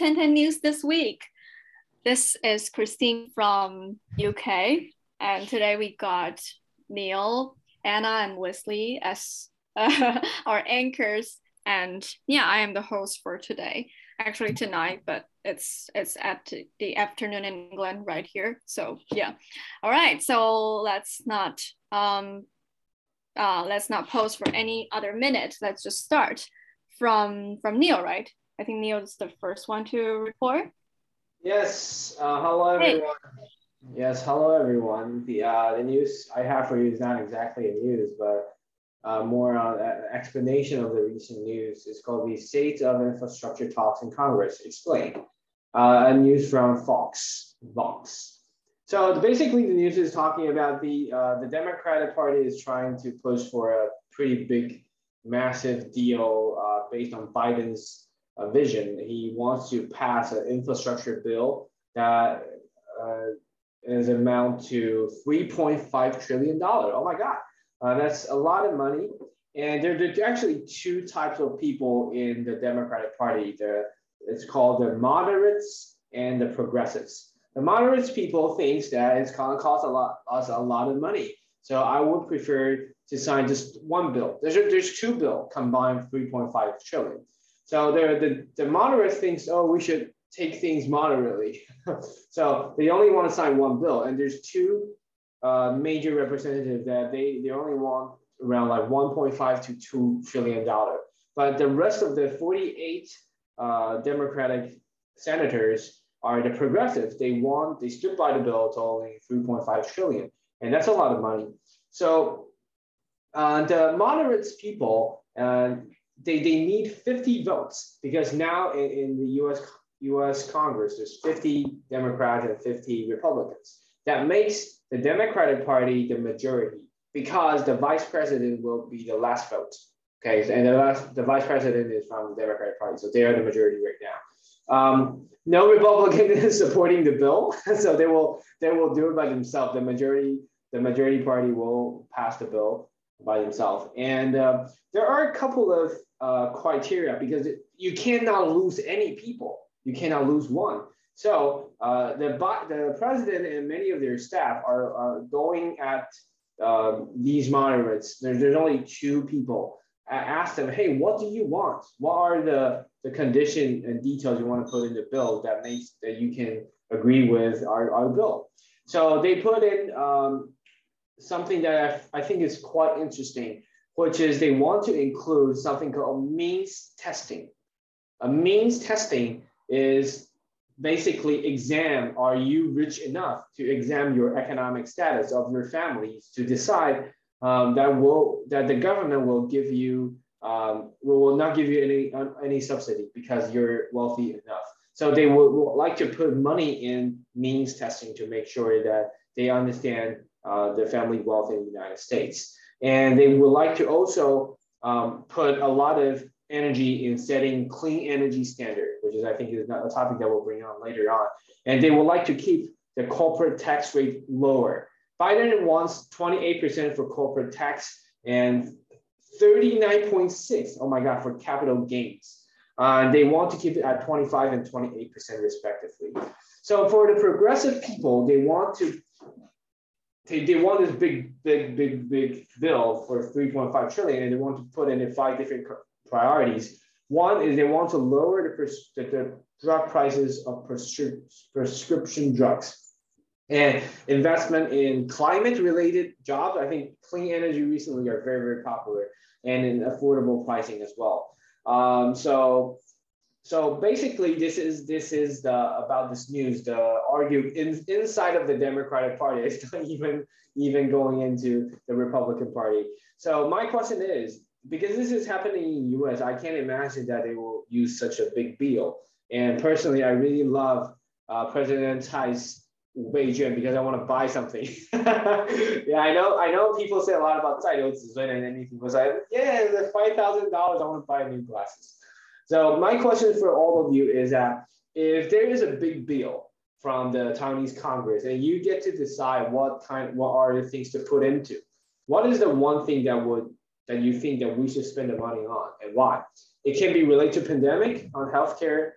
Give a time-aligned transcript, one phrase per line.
[0.00, 1.26] Okay, 1010 News this week.
[2.06, 4.84] This is Christine from UK,
[5.20, 6.40] and today we got
[6.88, 7.54] Neil,
[7.84, 11.36] Anna, and Wesley as uh, our anchors.
[11.66, 13.90] And yeah, I am the host for today.
[14.18, 18.58] Actually tonight, but it's it's at the afternoon in England right here.
[18.64, 19.34] So yeah,
[19.82, 20.22] all right.
[20.22, 21.60] So let's not
[21.92, 22.46] um,
[23.38, 25.56] uh, let's not pause for any other minute.
[25.60, 26.48] Let's just start
[26.98, 28.30] from from Neil, right?
[28.60, 30.70] I think Neil is the first one to report.
[31.42, 32.14] Yes.
[32.20, 33.00] Uh, hello, everyone.
[33.00, 33.96] Hey.
[33.96, 34.22] Yes.
[34.22, 35.24] Hello, everyone.
[35.24, 38.52] The uh, the news I have for you is not exactly a news, but
[39.02, 41.86] uh, more on an explanation of the recent news.
[41.86, 44.60] It's called the State of Infrastructure Talks in Congress.
[44.60, 45.16] Explained.
[45.72, 47.54] Uh, a news from Fox.
[47.62, 48.40] Vox.
[48.84, 53.12] So basically, the news is talking about the uh, the Democratic Party is trying to
[53.22, 54.84] push for a pretty big,
[55.24, 58.08] massive deal uh, based on Biden's
[58.40, 58.98] uh, vision.
[58.98, 62.44] He wants to pass an infrastructure bill that
[63.00, 63.26] uh,
[63.82, 66.92] is amount to 3.5 trillion dollar.
[66.94, 67.36] Oh my God,
[67.82, 69.08] uh, that's a lot of money.
[69.56, 73.56] And there, there are actually two types of people in the Democratic Party.
[74.28, 77.32] It's called the moderates and the progressives.
[77.54, 81.00] The moderates people thinks that it's going to cost a lot us a lot of
[81.00, 81.34] money.
[81.62, 84.38] So I would prefer to sign just one bill.
[84.40, 86.52] There's, there's two bill combined 3.5
[86.86, 87.24] trillion.
[87.70, 91.62] So the, the, moderates thinks, oh, we should take things moderately.
[92.30, 94.02] so they only want to sign one bill.
[94.02, 94.88] And there's two
[95.44, 100.96] uh, major representatives that they, they only want around like 1.5 to 2 trillion dollar.
[101.36, 103.08] But the rest of the 48
[103.56, 104.72] uh, Democratic
[105.16, 107.20] senators are the progressives.
[107.20, 110.28] They want, they stood by the bill to only 3.5 trillion.
[110.60, 111.46] And that's a lot of money.
[111.92, 112.48] So
[113.32, 115.76] uh, the moderates people, uh,
[116.22, 119.60] they, they need 50 votes because now in, in the US,
[120.00, 123.78] US Congress, there's 50 Democrats and 50 Republicans.
[124.06, 129.50] That makes the Democratic Party the majority because the vice president will be the last
[129.50, 129.74] vote.
[130.24, 133.34] Okay, and the, last, the vice president is from the Democratic Party, so they are
[133.34, 134.74] the majority right now.
[134.74, 139.28] Um, no Republican is supporting the bill, so they will they will do it by
[139.28, 139.74] themselves.
[139.74, 140.38] The majority
[140.72, 142.90] the majority party will pass the bill
[143.24, 148.78] by themselves, and uh, there are a couple of uh, criteria because you cannot lose
[148.80, 149.60] any people.
[149.84, 150.82] You cannot lose one.
[151.14, 152.38] So uh, the,
[152.68, 156.06] the president and many of their staff are, are going at
[156.62, 158.18] uh, these moderates.
[158.18, 159.78] There's, there's only two people.
[160.10, 161.84] I ask them, hey, what do you want?
[161.98, 165.62] What are the, the condition and details you want to put in the bill that
[165.62, 168.48] makes that you can agree with our, our bill?
[168.86, 170.52] So they put in um,
[171.18, 173.62] something that I, I think is quite interesting
[173.94, 177.50] which is they want to include something called means testing.
[178.20, 180.28] A means testing is
[180.80, 186.44] basically exam, are you rich enough to examine your economic status of your families to
[186.44, 187.12] decide
[187.42, 192.12] um, that will that the government will give you um, will not give you any
[192.44, 194.66] any subsidy because you're wealthy enough.
[194.92, 199.12] So they would, would, like to put money in means testing to make sure that
[199.36, 202.54] they understand uh, the family wealth in the United States.
[202.82, 208.10] And they would like to also um, put a lot of energy in setting clean
[208.10, 211.26] energy standard, which is I think is a topic that we'll bring on later on.
[211.66, 214.88] And they would like to keep the corporate tax rate lower.
[215.20, 218.74] Biden wants 28% for corporate tax and
[219.40, 222.42] 39.6, oh my God, for capital gains.
[222.78, 225.10] Uh, they want to keep it at 25 and 28%
[225.42, 226.08] respectively.
[226.62, 229.00] So for the progressive people, they want to
[230.30, 234.56] they, they want this big, big, big, big bill for 3.5 trillion, and they want
[234.56, 235.66] to put in five different
[236.08, 236.80] priorities.
[237.08, 241.20] One is they want to lower the, pres- the, the drug prices of prescri-
[241.52, 242.94] prescription drugs
[243.48, 246.56] and investment in climate related jobs.
[246.58, 249.08] I think clean energy recently are very, very popular
[249.44, 251.30] and in affordable pricing as well.
[251.66, 252.78] Um, so
[253.50, 256.62] so basically, this is this is the about this news.
[256.62, 256.78] The
[257.10, 259.42] argue in, inside of the Democratic Party.
[259.42, 260.24] It's not even
[260.54, 262.84] even going into the Republican Party.
[263.16, 267.24] So my question is, because this is happening in the U.S., I can't imagine that
[267.24, 268.98] they will use such a big deal.
[269.32, 270.94] And personally, I really love
[271.28, 272.64] uh, President Tsai's
[272.96, 274.68] Beijing because I want to buy something.
[274.92, 276.38] yeah, I know.
[276.38, 280.14] I know people say a lot about Tsai and anything was like, yeah, the five
[280.14, 280.80] thousand dollars.
[280.80, 281.96] I want to buy new glasses.
[282.49, 286.51] So my question for all of you is that if there is a big bill
[286.79, 290.91] from the Taiwanese Congress and you get to decide what kind, what are the things
[290.91, 291.55] to put into,
[292.05, 293.49] what is the one thing that would
[293.87, 296.21] that you think that we should spend the money on and why?
[296.63, 298.91] It can be related to pandemic on healthcare,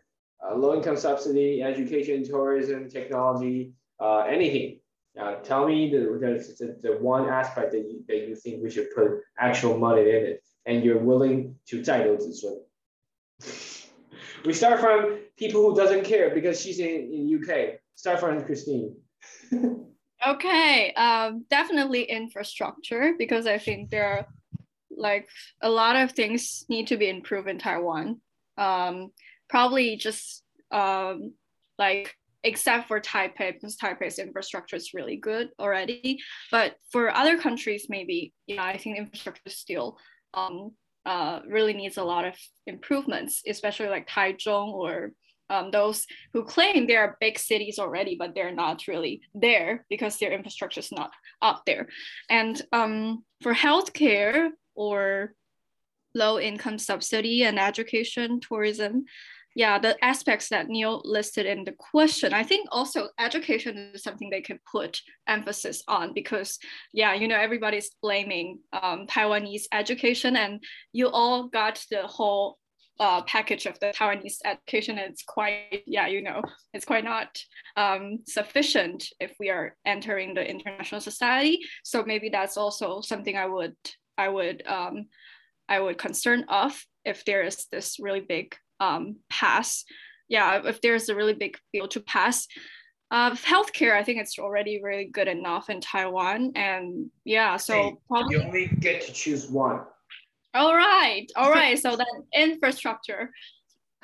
[0.45, 4.81] uh, low income subsidy, education, tourism, technology, uh, anything.
[5.19, 8.89] Uh, tell me the, the, the, one aspect that you, that you think we should
[8.95, 12.53] put actual money in it and you're willing to 再留子孙.
[14.46, 17.80] We start from people who doesn't care because she's in, in UK.
[17.96, 18.96] Start from Christine.
[20.28, 24.28] okay, um, definitely infrastructure because I think there are
[24.96, 25.28] like
[25.62, 28.20] a lot of things need to be improved in Taiwan.
[28.58, 29.12] Um,
[29.50, 31.34] probably just um,
[31.78, 36.20] like except for Taipei because Taipei's infrastructure is really good already.
[36.52, 39.98] But for other countries, maybe yeah, I think infrastructure is still
[40.34, 40.72] um,
[41.06, 42.36] uh, really needs a lot of
[42.66, 45.12] improvements, especially like Taichung or
[45.50, 50.18] um, those who claim they are big cities already, but they're not really there because
[50.18, 51.12] their infrastructure is not
[51.42, 51.88] up there.
[52.30, 55.34] And um, for healthcare or
[56.16, 59.06] low income subsidy and education, tourism,
[59.56, 64.30] yeah, the aspects that Neil listed in the question, I think also education is something
[64.30, 66.58] they can put emphasis on because,
[66.92, 72.58] yeah, you know, everybody's blaming um, Taiwanese education and you all got the whole
[73.00, 74.98] uh, package of the Taiwanese education.
[74.98, 76.42] It's quite, yeah, you know,
[76.74, 77.38] it's quite not
[77.78, 81.60] um, sufficient if we are entering the international society.
[81.84, 83.76] So maybe that's also something I would,
[84.18, 85.06] I would, um,
[85.70, 89.86] I would concern of if there is this really big um, pass.
[90.28, 92.48] Yeah, if there's a really big bill to pass.
[93.12, 96.52] Uh, healthcare, I think it's already really good enough in Taiwan.
[96.56, 98.36] And yeah, so hey, probably.
[98.36, 99.82] You only get to choose one.
[100.56, 101.78] All right, all right.
[101.78, 103.30] so then infrastructure.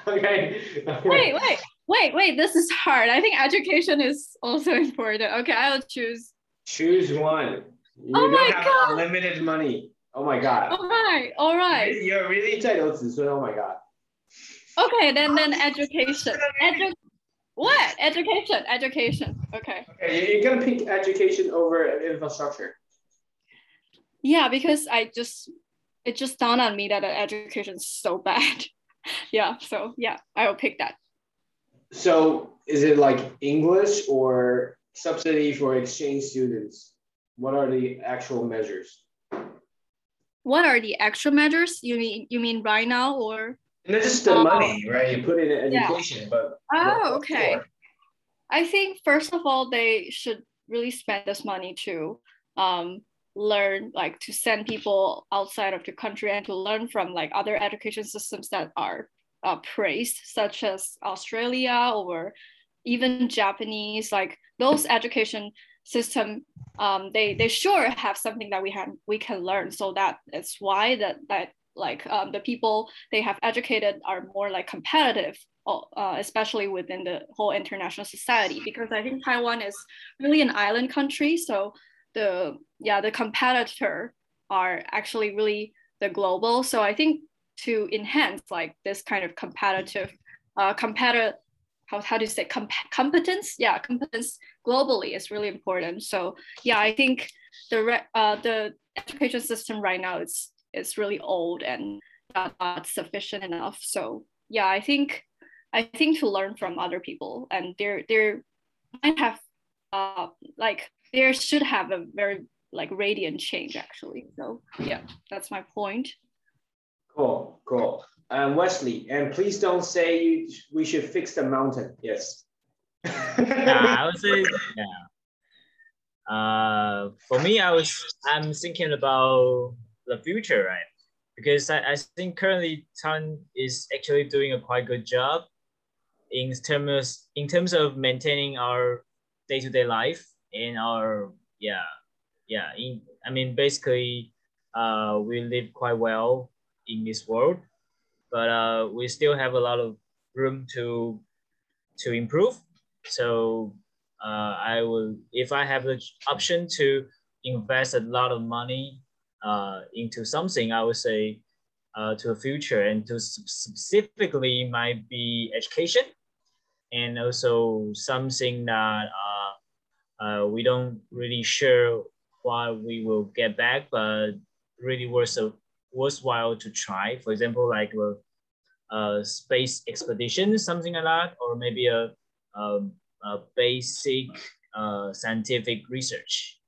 [0.08, 0.62] Okay.
[1.06, 2.38] wait, wait, wait, wait.
[2.38, 3.10] This is hard.
[3.10, 5.34] I think education is also important.
[5.42, 6.34] Okay, I'll choose.
[6.66, 7.64] Choose one.
[7.98, 8.92] You oh my god.
[8.92, 9.92] Unlimited money.
[10.14, 10.72] Oh my god.
[10.72, 12.02] All right, all right.
[12.02, 13.78] You're really entitled to so oh my god.
[14.78, 16.36] Okay, then then oh, education.
[16.62, 16.94] Edu-
[17.56, 17.96] what?
[18.00, 18.64] Education.
[18.68, 19.42] Education.
[19.54, 19.86] Okay.
[20.02, 22.76] Okay, you're gonna pick education over infrastructure.
[24.22, 25.50] Yeah, because I just
[26.06, 28.66] it just dawned on me that uh, education is so bad.
[29.32, 30.96] yeah, so yeah, I will pick that.
[31.92, 36.94] So is it like English or subsidy for exchange students?
[37.38, 39.04] What are the actual measures?
[40.44, 41.80] What are the actual measures?
[41.82, 43.58] You mean you mean right now or?
[43.88, 44.44] Not just the oh.
[44.44, 45.18] money, right?
[45.18, 46.28] You put it in education, yeah.
[46.30, 47.56] but oh, okay.
[47.56, 47.66] For?
[48.52, 52.20] I think first of all, they should really spend this money to
[52.58, 53.02] um,
[53.36, 57.62] learn, like to send people outside of the country and to learn from like other
[57.62, 59.08] education systems that are
[59.44, 62.34] uh, praised, such as Australia or
[62.86, 64.12] even Japanese.
[64.12, 65.52] Like those education
[65.84, 66.46] system,
[66.78, 69.72] um, they they sure have something that we have we can learn.
[69.72, 71.50] So that is why that that
[71.80, 75.38] like um, the people they have educated are more like competitive
[75.68, 79.76] uh, especially within the whole international society because i think taiwan is
[80.20, 81.74] really an island country so
[82.14, 84.14] the yeah the competitor
[84.50, 86.64] are actually really the global.
[86.64, 87.22] So i think
[87.66, 90.12] to enhance like this kind of competitive
[90.58, 91.36] uh, competitive
[91.88, 93.56] how, how do you say comp- competence?
[93.58, 96.04] Yeah competence globally is really important.
[96.04, 97.30] So yeah i think
[97.72, 102.02] the re- uh, the education system right now is is really old and
[102.36, 103.80] not, not sufficient enough.
[103.82, 105.24] So yeah, I think
[105.74, 108.44] I think to learn from other people and there there
[109.04, 109.40] might have
[109.94, 114.28] uh like there should have a very like radiant change actually.
[114.36, 116.10] So yeah, that's my point.
[117.16, 118.06] Cool, cool.
[118.32, 121.96] Um, Wesley, and please don't say you, we should fix the mountain.
[122.04, 122.46] Yes.
[123.06, 124.46] yeah, I would say
[124.78, 124.86] yeah.
[126.30, 127.92] Uh, for me, I was
[128.26, 129.74] I'm thinking about
[130.10, 130.90] the future, right?
[131.38, 135.44] Because I, I think currently Tan is actually doing a quite good job
[136.32, 139.06] in terms in terms of maintaining our
[139.48, 141.90] day-to-day life and our yeah
[142.48, 144.34] yeah in I mean basically
[144.76, 146.52] uh, we live quite well
[146.88, 147.58] in this world
[148.32, 149.98] but uh, we still have a lot of
[150.36, 151.20] room to
[152.06, 152.56] to improve
[153.06, 153.74] so
[154.24, 156.00] uh, I will if I have the
[156.30, 157.06] option to
[157.44, 159.02] invest a lot of money
[159.44, 161.40] uh, into something, I would say
[161.96, 166.04] uh, to a future and to specifically might be education
[166.92, 172.04] and also something that uh, uh, we don't really sure
[172.44, 174.32] what we will get back, but
[174.82, 175.54] really worth a,
[175.94, 177.18] worthwhile to try.
[177.18, 182.12] For example, like a, a space expedition, something like that, or maybe a,
[182.56, 182.80] a,
[183.24, 184.28] a basic
[184.76, 186.59] uh, scientific research,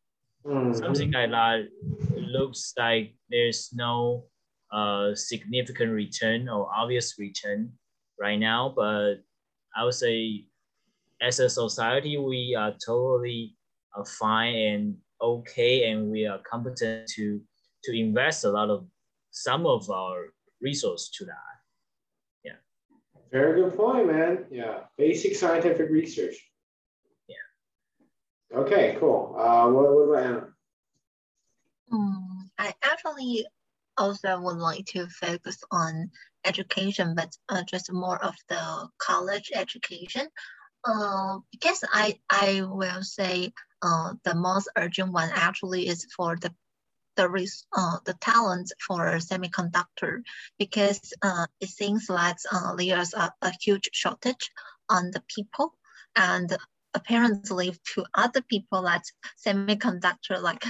[0.45, 0.75] mm -hmm.
[0.75, 1.69] something like that
[2.15, 4.25] looks like there's no
[4.71, 7.71] uh, significant return or obvious return
[8.19, 9.15] right now, but
[9.75, 10.45] I would say
[11.21, 13.55] as a society, we are totally
[13.95, 17.41] uh, fine and okay, and we are competent to
[17.83, 18.85] to invest a lot of
[19.31, 21.55] some of our resource to that.
[22.43, 22.59] Yeah.
[23.31, 24.45] Very good point, man.
[24.51, 26.35] Yeah, basic scientific research.
[28.53, 29.35] Okay, cool.
[29.37, 30.47] Uh, what, what about Anna?
[31.91, 33.45] Um, I actually
[33.97, 36.11] also would like to focus on
[36.45, 40.27] education, but uh, just more of the college education.
[40.83, 46.53] Uh, because I I will say uh, the most urgent one actually is for the
[47.15, 50.23] the uh, the talent for semiconductor
[50.57, 54.49] because uh, it seems like uh, there's a, a huge shortage
[54.89, 55.73] on the people
[56.15, 56.57] and
[56.93, 59.03] apparently to other people that
[59.45, 60.63] semiconductor like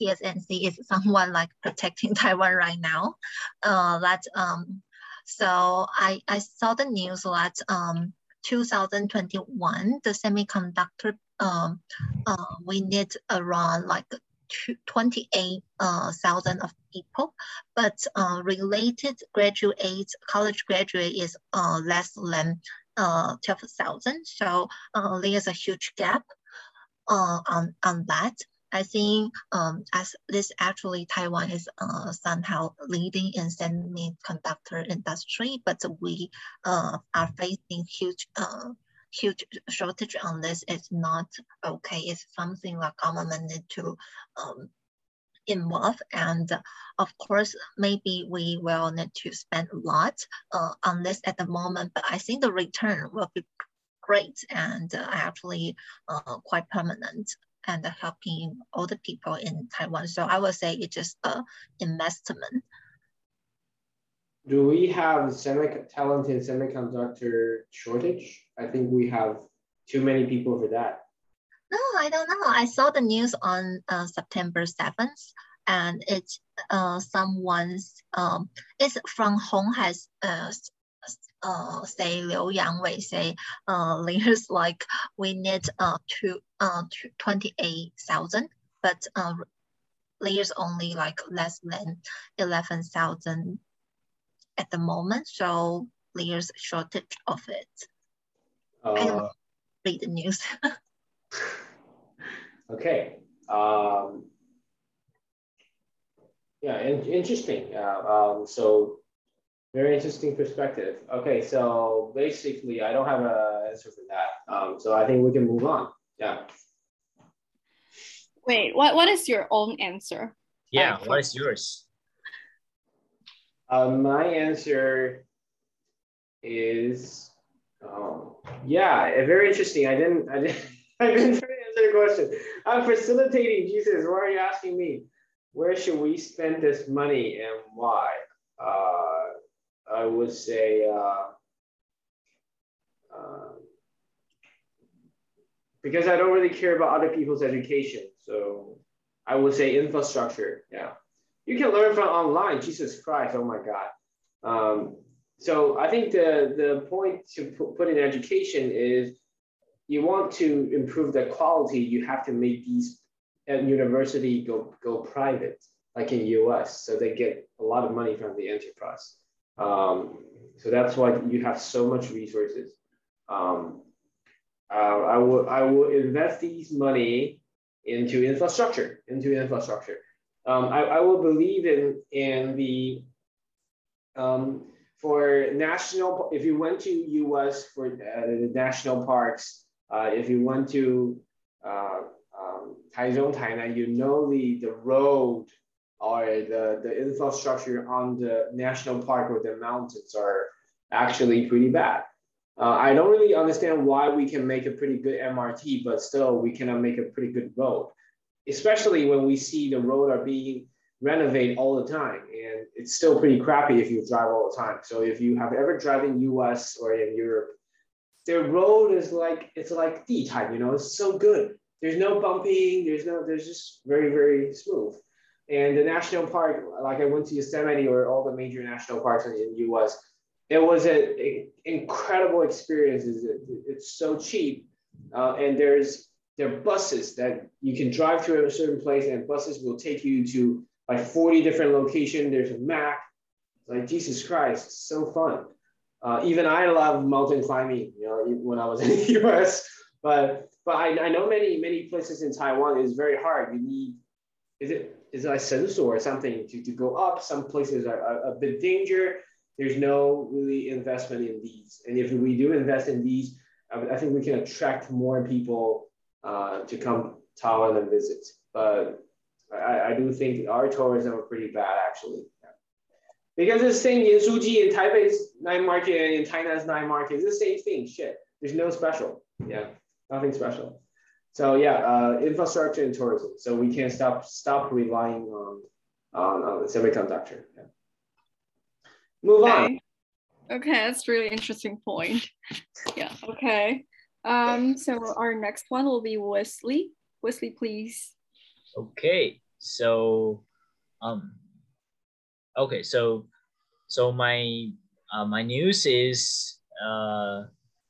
[0.00, 3.14] TSMC is someone like protecting Taiwan right now.
[3.62, 4.82] Uh, that um,
[5.24, 8.12] so I, I saw the news that um,
[8.44, 11.80] 2021 the semiconductor um,
[12.26, 14.06] uh, we need around like
[14.86, 17.34] 28,000 uh, of people,
[17.74, 22.60] but uh, related graduates, college graduate is uh, less than
[22.96, 24.26] uh, 12,000.
[24.26, 26.24] So uh, there's a huge gap
[27.08, 28.34] uh, on, on that.
[28.72, 35.80] I think um, as this actually Taiwan is uh, somehow leading in semiconductor industry, but
[36.00, 36.30] we
[36.64, 38.70] uh, are facing huge uh,
[39.12, 40.64] huge shortage on this.
[40.68, 41.26] It's not
[41.64, 42.00] okay.
[42.00, 43.96] It's something that government need to
[44.36, 44.68] um,
[45.46, 46.02] involved.
[46.12, 46.50] And
[46.98, 50.14] of course, maybe we will need to spend a lot
[50.52, 53.44] uh, on this at the moment, but I think the return will be
[54.02, 55.76] great and uh, actually
[56.08, 57.30] uh, quite permanent
[57.66, 60.06] and helping all the people in Taiwan.
[60.06, 61.44] So I would say it's just an
[61.80, 62.64] investment.
[64.46, 68.46] Do we have semi talented semiconductor shortage?
[68.56, 69.38] I think we have
[69.88, 71.05] too many people for that.
[71.70, 72.46] No, I don't know.
[72.46, 75.32] I saw the news on uh, September 7th
[75.66, 80.52] and it's uh, someone's, um, it's from Hon Hai, uh,
[81.42, 83.36] uh, say Liu Yangwei say
[83.68, 84.84] uh, there's like
[85.16, 86.82] we need uh, to, uh,
[87.18, 88.48] 28,000,
[88.82, 89.34] but uh,
[90.20, 91.98] there's only like less than
[92.38, 93.58] 11,000
[94.58, 95.28] at the moment.
[95.28, 97.68] So there's shortage of it.
[98.84, 99.32] Uh, I don't
[99.84, 100.42] read the news.
[102.70, 103.16] okay.
[103.48, 104.24] Um,
[106.62, 107.68] yeah, in, interesting.
[107.70, 107.96] Yeah.
[107.98, 109.00] Um, so
[109.74, 110.96] very interesting perspective.
[111.12, 113.32] Okay, so basically, I don't have an
[113.68, 114.52] answer for that.
[114.52, 115.90] Um, so I think we can move on.
[116.18, 116.44] Yeah.
[118.46, 120.34] Wait, what, what is your own answer?
[120.70, 121.84] Yeah, what is yours?
[123.68, 125.26] Uh, my answer
[126.42, 127.30] is,
[127.86, 129.86] um, yeah, very interesting.
[129.88, 130.64] I didn't, I didn't,
[131.00, 132.40] I didn't answer the question.
[132.64, 133.68] I'm facilitating.
[133.68, 135.02] Jesus, why are you asking me?
[135.56, 138.08] where should we spend this money and why?
[138.62, 139.28] Uh,
[139.90, 141.22] I would say uh,
[143.16, 143.52] uh,
[145.82, 148.02] because I don't really care about other people's education.
[148.26, 148.76] So
[149.26, 150.64] I would say infrastructure.
[150.70, 150.90] Yeah,
[151.46, 152.60] you can learn from online.
[152.60, 153.34] Jesus Christ!
[153.34, 153.88] Oh my God.
[154.44, 154.96] Um,
[155.38, 159.16] so I think the the point to put in education is
[159.88, 161.80] you want to improve the quality.
[161.80, 163.00] You have to make these
[163.46, 165.62] and university go go private,
[165.94, 166.84] like in US.
[166.84, 169.14] So they get a lot of money from the enterprise.
[169.58, 170.24] Um,
[170.58, 172.72] so that's why you have so much resources.
[173.28, 173.82] Um,
[174.72, 177.40] uh, I will I will invest these money
[177.84, 179.98] into infrastructure, into infrastructure.
[180.44, 183.04] Um, I, I will believe in in the
[184.16, 184.64] um,
[185.00, 186.30] for national.
[186.32, 191.20] If you went to US for uh, the national parks, uh, if you went to
[191.64, 192.00] uh,
[192.38, 195.46] um, Taichung, Tainan, you know the, the road
[195.98, 200.46] or the, the infrastructure on the national park or the mountains are
[200.92, 202.02] actually pretty bad.
[202.58, 206.38] Uh, I don't really understand why we can make a pretty good MRT, but still
[206.38, 207.90] we cannot make a pretty good road,
[208.48, 210.66] especially when we see the road are being
[211.02, 212.20] renovated all the time.
[212.20, 214.78] And it's still pretty crappy if you drive all the time.
[214.82, 217.50] So if you have ever driven US or in Europe,
[218.26, 221.56] the road is like, it's like D type, you know, it's so good.
[221.82, 222.86] There's no bumping.
[222.86, 223.24] There's no.
[223.26, 224.94] There's just very very smooth.
[225.48, 229.26] And the national park, like I went to Yosemite or all the major national parks
[229.26, 229.96] in the U.S.,
[230.48, 233.04] it was an incredible experience.
[233.68, 234.66] It's so cheap,
[235.14, 239.26] uh, and there's there are buses that you can drive to a certain place, and
[239.28, 242.30] buses will take you to like 40 different locations.
[242.30, 242.98] There's a map.
[243.68, 245.46] Like Jesus Christ, so fun.
[246.02, 249.68] Uh, even I love mountain climbing, you know, when I was in the US.
[250.02, 253.54] But but I, I know many many places in Taiwan is very hard.
[253.54, 253.94] You need
[254.60, 257.22] is it is it like sensor or something to, to go up.
[257.22, 259.20] Some places are, a bit danger.
[259.58, 261.80] There's no really investment in these.
[261.86, 263.38] And if we do invest in these,
[263.72, 265.86] I, I think we can attract more people
[266.22, 268.24] uh, to come Taiwan and visit.
[268.52, 269.06] But
[269.52, 272.24] I, I do think our tourism are pretty bad actually.
[273.36, 277.16] Because it's the same in Suji in Taipei's night market and in China's night market.
[277.16, 277.86] It's the same thing.
[277.86, 278.18] Shit.
[278.40, 279.22] There's no special.
[279.46, 279.66] Yeah,
[280.10, 280.80] nothing special.
[281.32, 283.32] So yeah, uh, infrastructure and tourism.
[283.38, 285.62] So we can't stop stop relying on
[286.14, 287.42] on, on the semiconductor.
[287.56, 287.64] Yeah.
[289.22, 289.50] Move okay.
[289.50, 289.78] on.
[290.50, 292.26] Okay, that's really interesting point.
[292.96, 293.12] Yeah.
[293.28, 293.84] Okay.
[294.24, 294.78] Um.
[294.78, 296.92] So our next one will be Wesley.
[297.22, 298.12] Wesley, please.
[298.76, 299.42] Okay.
[299.58, 300.44] So,
[301.02, 301.32] um.
[302.56, 302.82] Okay.
[302.82, 303.26] So,
[303.86, 304.70] so my
[305.14, 307.44] uh, my news is uh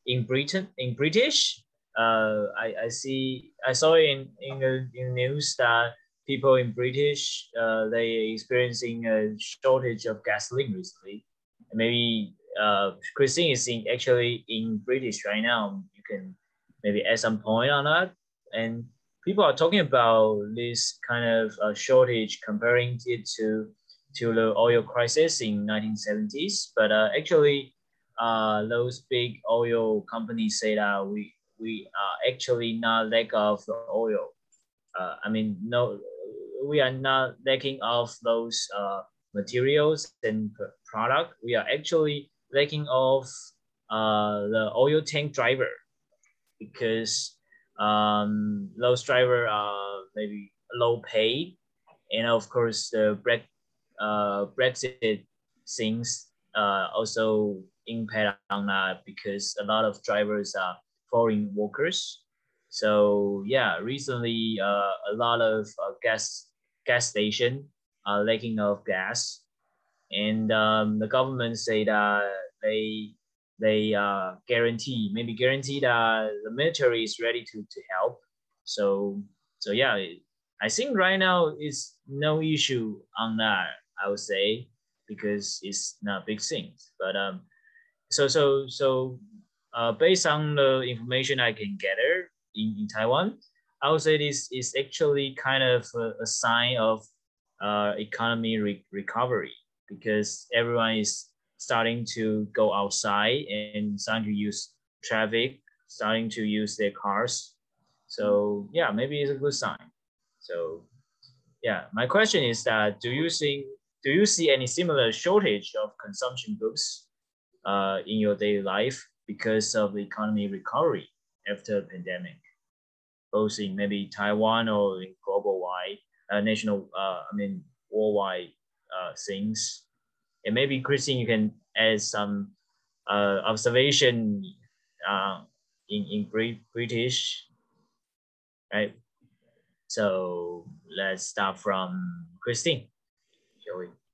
[0.06, 1.64] in Britain in British
[1.96, 5.96] uh, I, I see I saw in in the in news that
[6.26, 11.24] people in British uh, they experiencing a shortage of gasoline recently.
[11.72, 15.82] Maybe uh, Christine is in actually in British right now.
[15.94, 16.36] You can
[16.84, 18.12] maybe add some point on that.
[18.52, 18.84] And
[19.24, 23.68] people are talking about this kind of uh, shortage, comparing it to
[24.16, 26.72] to the oil crisis in 1970s.
[26.74, 27.74] But uh, actually,
[28.18, 34.32] uh, those big oil companies say that we we are actually not lack of oil.
[34.98, 35.98] Uh, I mean, no,
[36.64, 39.02] we are not lacking of those uh,
[39.34, 40.50] materials and
[40.84, 41.34] product.
[41.44, 43.24] We are actually lacking of
[43.90, 45.70] uh, the oil tank driver
[46.58, 47.36] because
[47.78, 51.56] um, those driver are maybe low paid,
[52.12, 53.44] and of course the Bre
[54.00, 55.26] uh, Brexit
[55.76, 60.76] things uh, also impact on that because a lot of drivers are
[61.10, 62.22] foreign workers.
[62.68, 66.48] So yeah, recently uh, a lot of uh, gas
[66.86, 67.64] gas station
[68.06, 69.42] are lacking of gas,
[70.10, 72.30] and um, the government say that
[72.62, 73.14] they
[73.58, 78.20] they uh, guarantee maybe guarantee that the military is ready to, to help.
[78.64, 79.22] So
[79.58, 79.96] so yeah,
[80.60, 83.68] I think right now is no issue on that.
[84.02, 84.68] I would say
[85.08, 87.42] because it's not big things, but um,
[88.10, 89.18] so so so
[89.74, 93.38] uh, based on the information I can gather in, in Taiwan,
[93.82, 97.04] I would say this is actually kind of a, a sign of
[97.60, 99.52] uh, economy re recovery
[99.88, 101.26] because everyone is
[101.58, 104.72] starting to go outside and starting to use
[105.04, 107.54] traffic, starting to use their cars.
[108.08, 109.90] So yeah, maybe it's a good sign.
[110.40, 110.84] So
[111.62, 113.66] yeah, my question is that do you think
[114.06, 117.08] do you see any similar shortage of consumption goods
[117.66, 121.08] uh, in your daily life because of the economy recovery
[121.50, 122.38] after the pandemic,
[123.32, 125.98] both in maybe Taiwan or in global wide,
[126.30, 128.52] uh, national, uh, I mean, worldwide
[128.94, 129.82] uh, things.
[130.44, 132.52] And maybe Christine, you can add some
[133.10, 134.44] uh, observation
[135.02, 135.40] uh,
[135.88, 137.44] in, in British,
[138.72, 138.94] right?
[139.88, 142.86] So let's start from Christine.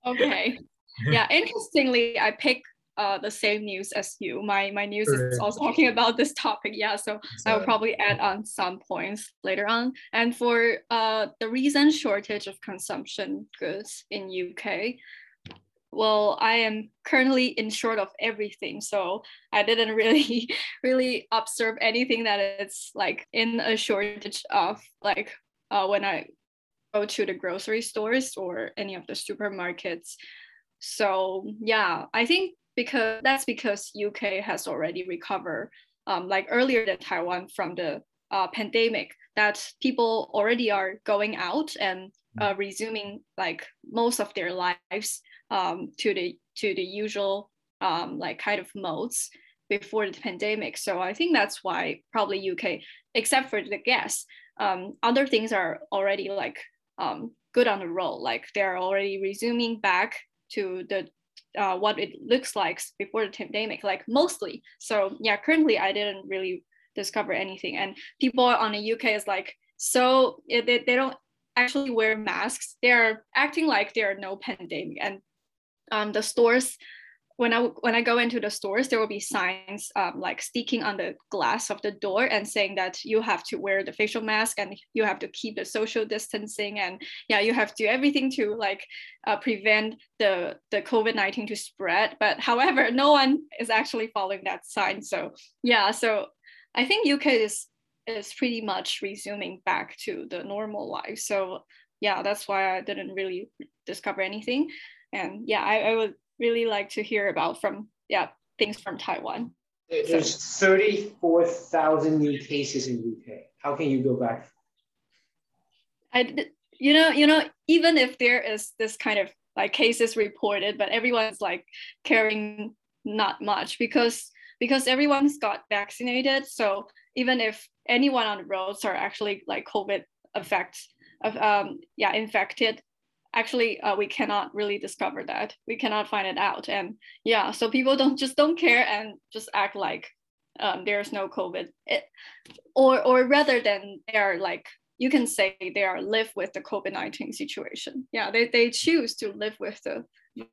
[0.07, 0.59] Okay.
[1.07, 2.63] yeah, interestingly, I pick
[2.97, 4.43] uh, the same news as you.
[4.43, 6.73] My my news is also talking about this topic.
[6.75, 9.93] Yeah, so I will probably add on some points later on.
[10.13, 14.97] And for uh, the recent shortage of consumption goods in UK,
[15.91, 20.49] well, I am currently in short of everything, so I didn't really
[20.83, 25.33] really observe anything that it's like in a shortage of like
[25.71, 26.27] uh, when I
[26.93, 30.15] go to the grocery stores or any of the supermarkets.
[30.79, 35.71] So yeah, I think because that's because UK has already recovered,
[36.07, 39.15] um, like earlier than Taiwan from the uh, pandemic.
[39.37, 45.93] That people already are going out and uh, resuming like most of their lives um,
[45.99, 47.51] to the to the usual
[47.81, 49.31] um, like kind of modes
[49.69, 50.77] before the pandemic.
[50.77, 52.81] So I think that's why probably UK,
[53.15, 54.27] except for the gas,
[54.61, 56.59] um, other things are already like
[57.03, 58.23] um, good on the roll.
[58.23, 60.19] Like they're already resuming back
[60.53, 61.09] to the
[61.59, 64.63] uh, what it looks like before the pandemic, like mostly.
[64.79, 67.77] So yeah, currently I didn't really discover anything.
[67.77, 71.17] And people on the UK is like, so they, they don't
[71.57, 72.77] actually wear masks.
[72.83, 74.99] They're acting like there are no pandemic.
[75.01, 75.19] And
[75.91, 76.79] um, the stores
[77.37, 80.83] when I when I go into the stores, there will be signs um, like sticking
[80.83, 84.23] on the glass of the door and saying that you have to wear the facial
[84.23, 87.89] mask and you have to keep the social distancing and yeah, you have to do
[87.89, 88.85] everything to like
[89.27, 92.17] uh, prevent the the COVID nineteen to spread.
[92.21, 95.03] But however, no one is actually following that sign.
[95.03, 96.27] So yeah, so
[96.75, 97.67] I think UK is
[98.07, 101.19] is pretty much resuming back to the normal life.
[101.19, 101.65] So
[102.01, 103.49] yeah, that's why I didn't really
[103.87, 104.71] discover anything.
[105.13, 108.29] And yeah, I, I would really like to hear about from yeah
[108.59, 109.53] things from Taiwan.
[109.89, 110.69] There's so.
[110.69, 113.45] 34,000 new cases in UK.
[113.59, 114.49] How can you go back?
[116.13, 116.21] I
[116.79, 120.89] you know you know even if there is this kind of like cases reported, but
[120.89, 121.65] everyone's like
[122.05, 122.75] caring
[123.05, 126.47] not much because because everyone's got vaccinated.
[126.47, 130.79] So even if anyone on the roads are actually like COVID affect
[131.23, 132.83] of um yeah infected,
[133.35, 135.55] actually uh, we cannot really discover that.
[135.67, 136.69] We cannot find it out.
[136.69, 140.09] And yeah so people don't just don't care and just act like
[140.61, 141.69] um, there's no covid.
[141.87, 142.05] It,
[142.75, 144.67] or or rather than they are like
[144.99, 148.07] you can say they are live with the covid-19 situation.
[148.13, 150.05] Yeah they, they choose to live with the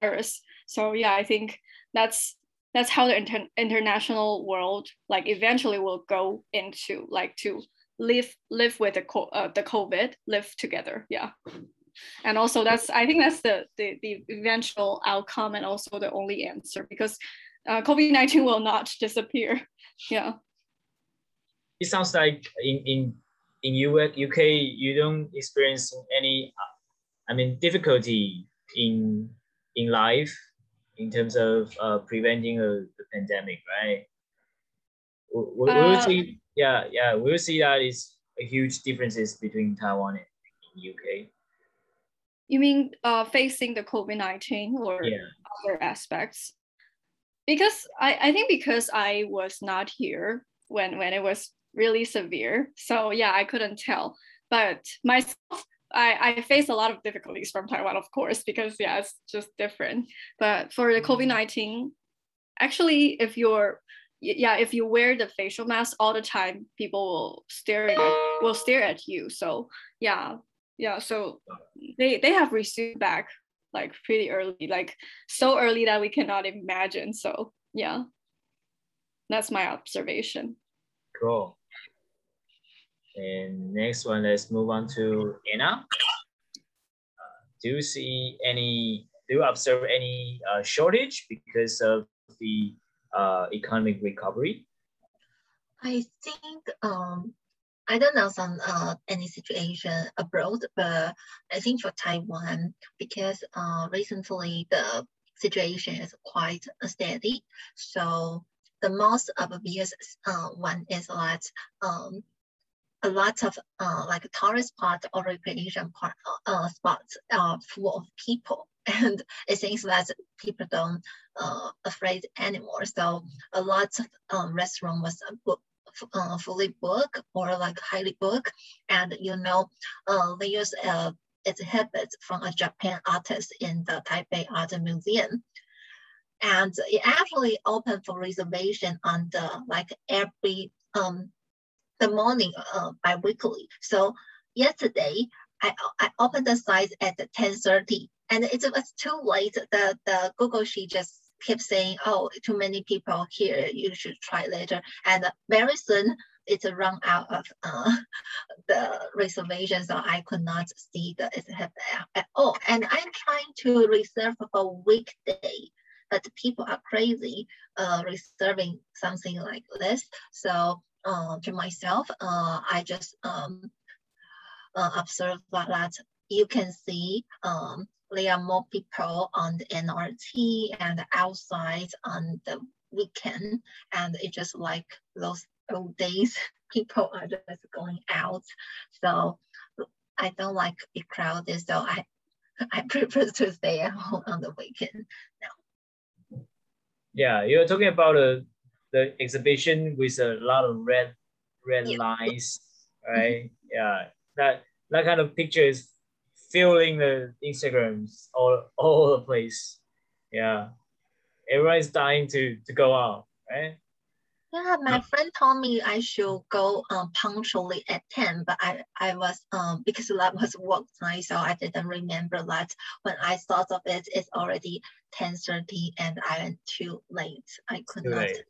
[0.01, 0.41] virus.
[0.67, 1.59] So yeah i think
[1.93, 2.35] that's
[2.73, 7.61] that's how the inter- international world like eventually will go into like to
[7.97, 11.05] live live with the, co- uh, the covid live together.
[11.09, 11.31] Yeah
[12.23, 16.45] and also that's i think that's the, the the eventual outcome and also the only
[16.45, 17.17] answer because
[17.67, 19.61] uh, covid-19 will not disappear.
[20.09, 20.33] Yeah.
[21.79, 23.13] It sounds like in in
[23.63, 26.53] in US, uk you don't experience any
[27.29, 29.29] i mean difficulty in
[29.75, 30.33] in life
[30.97, 34.05] in terms of uh, preventing a, the pandemic right?
[35.35, 39.35] We, we, uh, will see yeah yeah we will see that is a huge differences
[39.37, 40.27] between taiwan and
[40.91, 41.03] uk
[42.49, 45.17] you mean uh, facing the COVID 19 or yeah.
[45.63, 46.53] other aspects?
[47.47, 52.69] Because I, I think because I was not here when, when it was really severe.
[52.75, 54.17] So yeah, I couldn't tell.
[54.49, 58.97] But myself, I, I face a lot of difficulties from Taiwan, of course, because yeah,
[58.97, 60.07] it's just different.
[60.39, 61.91] But for the COVID 19,
[62.59, 63.79] actually, if you're
[64.21, 67.97] yeah, if you wear the facial mask all the time, people will stare at
[68.41, 69.29] will stare at you.
[69.29, 70.37] So yeah,
[70.79, 71.39] yeah so
[71.99, 73.29] they they have received back
[73.71, 74.95] like pretty early like
[75.27, 78.03] so early that we cannot imagine so yeah.
[79.29, 80.55] That's my observation.
[81.19, 81.57] Cool.
[83.15, 85.85] And next one let's move on to anna.
[85.85, 92.07] Uh, do you see any do you observe any uh, shortage because of
[92.39, 92.73] the
[93.13, 94.65] uh, economic recovery?
[95.83, 97.33] I think um
[97.91, 101.15] I don't know some uh, any situation abroad, but
[101.51, 107.43] I think for Taiwan, because uh, recently the situation is quite steady.
[107.73, 108.45] So
[108.83, 109.91] the most obvious
[110.27, 111.41] uh, one is that
[111.81, 112.23] um,
[113.01, 116.13] a lot of uh, like tourist spot or recreation part,
[116.45, 118.67] uh, spots are full of people.
[119.01, 121.03] And it seems that people don't
[121.39, 122.85] uh, afraid anymore.
[122.85, 123.23] So
[123.53, 125.63] a lot of um, restaurant was booked
[126.13, 128.51] uh, fully book or like highly book,
[128.89, 129.69] and you know,
[130.07, 131.11] uh, they use uh,
[131.45, 135.43] exhibits from a Japan artist in the Taipei Art Museum.
[136.41, 141.31] And it actually open for reservation on the like every um
[141.99, 143.67] the morning uh, bi-weekly.
[143.81, 144.15] So
[144.55, 145.27] yesterday
[145.61, 149.53] I, I opened the site at 10.30 and it was too late.
[149.53, 154.45] The, the Google Sheet just keep saying, oh, too many people here, you should try
[154.47, 154.81] later.
[155.05, 157.91] And very soon it's a run out of uh,
[158.67, 161.71] the reservation, so I could not see the exhibit
[162.15, 162.57] at all.
[162.67, 165.69] And I'm trying to reserve for weekday,
[166.09, 167.47] but people are crazy
[167.77, 170.03] uh, reserving something like this.
[170.31, 173.71] So uh, to myself, uh, I just um,
[174.75, 175.93] uh, observe that
[176.29, 182.59] you can see um, there are more people on the MRT and outside on the
[182.91, 183.61] weekend.
[183.93, 186.37] And it's just like those old days,
[186.73, 187.43] people are just
[187.73, 188.43] going out.
[189.03, 189.37] So
[190.17, 191.65] I don't like it crowded.
[191.65, 192.05] So I,
[192.71, 195.05] I prefer to stay at home on the weekend
[195.41, 196.41] now.
[197.13, 198.41] Yeah, you're talking about uh,
[198.91, 201.15] the exhibition with a lot of red
[201.67, 201.97] red yeah.
[201.97, 202.59] lines,
[203.07, 203.45] right?
[203.45, 203.67] Mm-hmm.
[203.73, 204.03] Yeah,
[204.37, 205.89] that that kind of picture is
[206.51, 209.79] filling the Instagrams all all the place.
[210.31, 210.69] Yeah,
[211.49, 213.77] everyone's dying to to go out, right?
[214.51, 219.15] Yeah, my friend told me I should go um, punctually at 10, but I, I
[219.15, 222.75] was, um, because that was work night, so I didn't remember that.
[223.03, 224.81] When I thought of it, it's already
[225.13, 227.45] 10.30 and I went too late.
[227.69, 228.21] I could Too not.
[228.21, 228.43] late.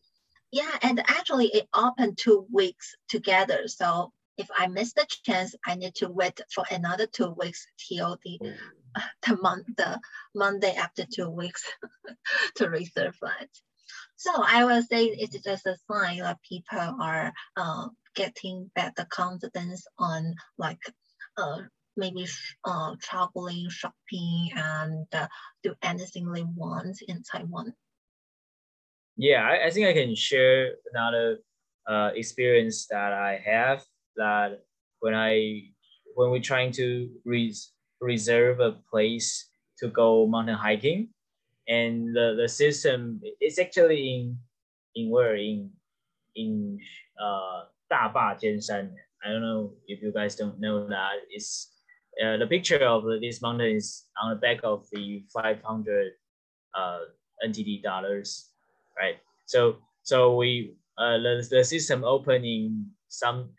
[0.52, 3.68] Yeah, and actually it opened two weeks together.
[3.68, 8.18] So if I miss the chance, I need to wait for another two weeks till
[8.24, 8.40] the
[9.28, 10.00] the month the
[10.34, 11.64] Monday after two weeks
[12.56, 13.50] to reserve flight.
[14.16, 19.86] So I will say it's just a sign that people are uh, getting better confidence
[19.98, 20.82] on like
[21.38, 21.60] uh,
[21.98, 22.26] maybe
[22.64, 25.28] uh, traveling, shopping, and uh,
[25.64, 27.74] do anything they want in Taiwan.
[29.18, 31.40] Yeah, I, I think I can share another
[31.88, 33.84] uh, experience that I have
[34.20, 34.62] that
[35.00, 35.64] when I
[36.16, 39.48] when we're trying to res- reserve a place
[39.80, 41.10] to go mountain hiking,
[41.68, 44.38] and the, the system is actually in
[44.96, 45.72] in where in
[46.36, 46.80] in
[47.16, 48.92] uh Jianshan.
[49.24, 51.74] I don't know if you guys don't know that it's
[52.24, 56.12] uh, the picture of this mountain is on the back of the 500
[56.76, 57.00] uh,
[57.46, 58.52] NTD dollars,
[58.98, 59.18] right?
[59.46, 63.50] So so we uh, the, the system opening some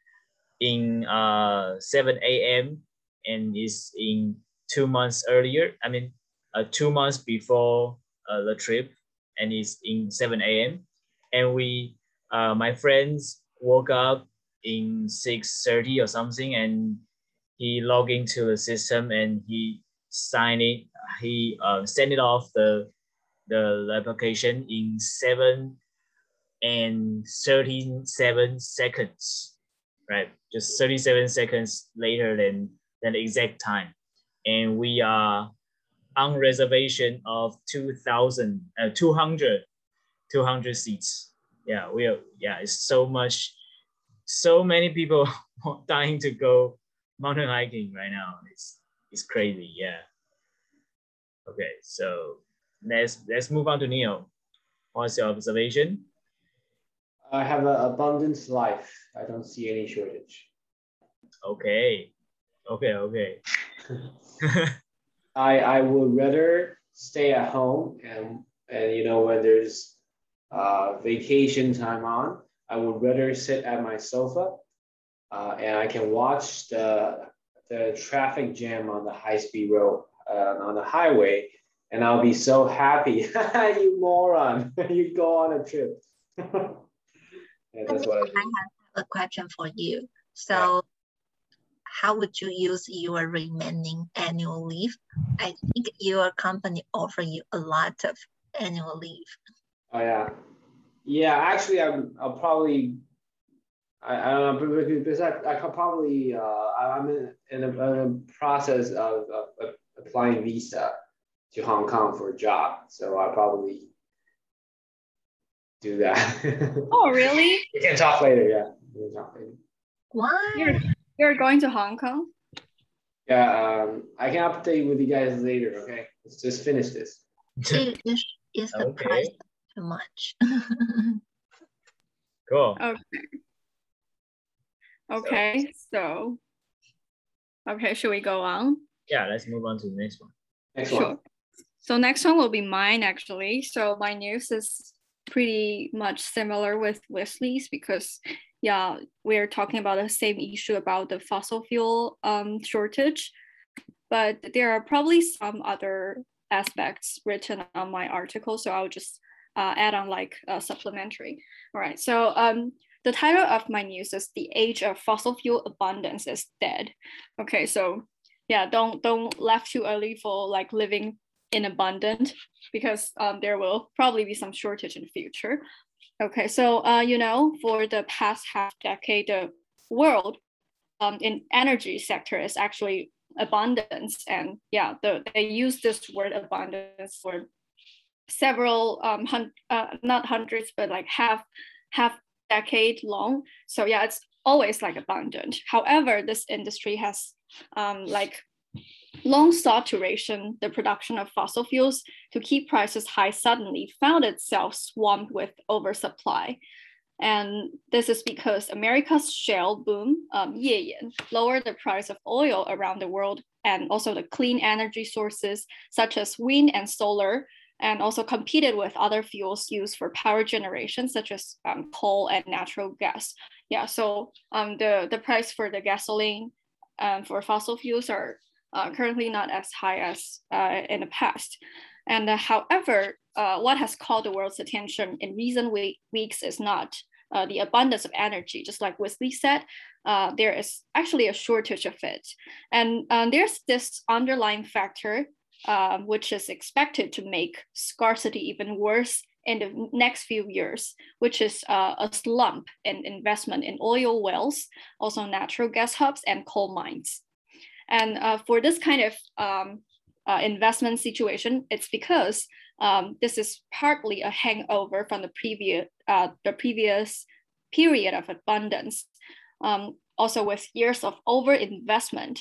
[0.61, 2.79] in uh 7 a.m.
[3.27, 4.37] and is in
[4.70, 5.73] two months earlier.
[5.83, 6.12] I mean,
[6.55, 7.96] uh, two months before
[8.31, 8.92] uh, the trip,
[9.38, 10.81] and it's in 7 a.m.
[11.33, 11.96] And we,
[12.31, 14.27] uh, my friends woke up
[14.64, 16.96] in 6:30 or something, and
[17.59, 20.87] he logged into the system and he signed it.
[21.20, 22.90] He uh, sent it off the
[23.49, 25.77] the application in seven
[26.62, 29.57] and 37 seconds,
[30.09, 30.31] right?
[30.53, 32.71] Just 37 seconds later than,
[33.03, 33.95] than the exact time.
[34.47, 35.51] And we are
[36.17, 39.63] on reservation of 2,000, uh, 200,
[40.33, 41.33] 200 seats.
[41.65, 43.55] Yeah, we are, yeah, it's so much,
[44.25, 45.29] so many people
[45.87, 46.79] dying to go
[47.19, 48.37] mountain hiking right now.
[48.51, 48.79] It's,
[49.13, 49.99] it's crazy, yeah.
[51.49, 52.37] Okay, so
[52.85, 54.29] let's, let's move on to Neil.
[54.93, 56.05] What's your observation?
[57.33, 58.93] I have an abundance life.
[59.16, 60.49] I don't see any shortage.
[61.47, 62.12] Okay.
[62.69, 63.40] Okay, okay.
[65.35, 69.97] I I would rather stay at home and and you know when there's
[70.51, 72.38] uh, vacation time on,
[72.69, 74.57] I would rather sit at my sofa
[75.31, 77.29] uh, and I can watch the
[77.69, 81.49] the traffic jam on the high speed road uh, on the highway,
[81.93, 83.29] and I'll be so happy.
[83.55, 84.73] you moron!
[84.90, 86.03] you go on a trip.
[87.74, 88.33] Yeah, that's what I, do.
[88.37, 90.09] I have a question for you.
[90.35, 90.83] So
[91.85, 94.96] how would you use your remaining annual leave?
[95.38, 98.16] I think your company offer you a lot of
[98.59, 99.26] annual leave.
[99.92, 100.30] Oh yeah,
[101.04, 101.35] yeah.
[101.35, 102.14] Actually, I'm.
[102.20, 102.96] I'll probably.
[104.02, 106.35] I, I don't know because I, I could probably.
[106.35, 106.40] Uh,
[106.80, 110.92] I'm in, in, a, in a process of, of, of applying visa
[111.52, 113.89] to Hong Kong for a job, so I'll probably
[115.81, 116.19] do that.
[116.93, 117.59] Oh, really?
[117.75, 118.49] we can talk later.
[118.49, 119.53] Yeah, we can talk later.
[120.12, 120.55] Why?
[120.57, 120.75] You're
[121.19, 122.27] you're going to Hong Kong?
[123.27, 125.83] Yeah, um, I can update with you guys later.
[125.83, 127.21] Okay, let's just finish this.
[127.71, 129.05] Is, is, is the Okay.
[129.05, 129.29] price
[129.75, 130.37] too much?
[132.51, 132.77] Cool.
[132.81, 133.23] Okay.
[135.12, 136.37] Okay, so
[137.69, 138.77] okay, should we go on?
[139.09, 140.31] Yeah, let's move on to the next one.
[140.75, 141.01] Next Sure.
[141.01, 141.19] one.
[141.79, 143.62] So next one will be mine actually.
[143.62, 144.93] So my news is
[145.30, 148.20] pretty much similar with Wesley's because
[148.62, 153.33] yeah, we're talking about the same issue about the fossil fuel um, shortage,
[154.11, 158.59] but there are probably some other aspects written on my article.
[158.59, 159.18] So I'll just
[159.56, 161.42] uh, add on like uh, supplementary.
[161.74, 161.98] All right.
[161.98, 162.72] So um,
[163.04, 166.90] the title of my news is "The Age of Fossil Fuel Abundance is Dead."
[167.40, 168.02] Okay, so
[168.48, 171.18] yeah, don't don't left too early for like living
[171.53, 172.35] in abundant
[172.73, 175.61] because um, there will probably be some shortage in the future.
[176.23, 179.51] Okay, so uh, you know, for the past half decade, the
[179.89, 180.37] world
[181.01, 187.19] um, in energy sector is actually abundance, and yeah, the, they use this word abundance
[187.23, 187.47] for
[188.29, 191.43] several um, hun- uh, not hundreds, but like half
[191.91, 192.19] half
[192.51, 193.43] decade long.
[193.67, 195.57] So yeah, it's always like abundant.
[195.67, 197.33] However, this industry has
[197.77, 198.43] um, like
[199.25, 199.53] long
[199.87, 199.99] to
[200.61, 206.59] the production of fossil fuels to keep prices high suddenly found itself swamped with oversupply.
[207.20, 210.55] And this is because America's shale boom, um,
[211.31, 216.16] lowered the price of oil around the world and also the clean energy sources such
[216.16, 217.46] as wind and solar
[217.81, 222.44] and also competed with other fuels used for power generation, such as um, coal and
[222.46, 223.35] natural gas.
[223.68, 226.53] Yeah, so um, the, the price for the gasoline
[226.99, 228.38] um, for fossil fuels are
[228.72, 231.59] uh, currently not as high as uh, in the past.
[232.09, 236.59] And uh, however, uh, what has called the world's attention in recent week, weeks is
[236.59, 236.96] not
[237.33, 239.64] uh, the abundance of energy, just like Wesley said,
[240.04, 242.26] uh, there is actually a shortage of it.
[242.72, 245.26] And there's this underlying factor
[246.06, 251.64] which is expected to make scarcity even worse in the next few years, which is
[251.68, 254.66] uh, a slump in investment in oil wells,
[254.98, 257.22] also natural gas hubs and coal mines.
[257.90, 259.81] And uh, for this kind of um,
[260.26, 262.46] uh, investment situation, it's because
[262.81, 267.26] um, this is partly a hangover from the previous uh, the previous
[267.72, 269.07] period of abundance,
[269.61, 272.40] um, also with years of overinvestment.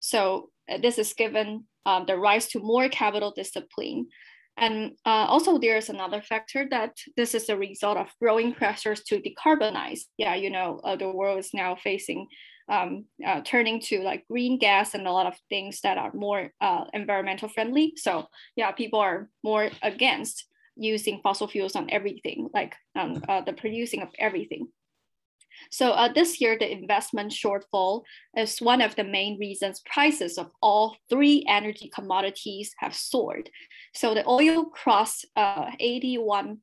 [0.00, 4.08] So uh, this is given um, the rise to more capital discipline.
[4.56, 9.22] And uh, also there's another factor that this is a result of growing pressures to
[9.22, 10.00] decarbonize.
[10.16, 12.26] Yeah, you know, uh, the world is now facing
[12.68, 16.52] um, uh, turning to like green gas and a lot of things that are more
[16.60, 17.94] uh, environmental friendly.
[17.96, 18.26] So
[18.56, 20.44] yeah, people are more against
[20.76, 24.68] using fossil fuels on everything, like um, uh, the producing of everything.
[25.70, 28.02] So uh, this year, the investment shortfall
[28.36, 33.50] is one of the main reasons prices of all three energy commodities have soared.
[33.94, 36.58] So the oil crossed uh, 81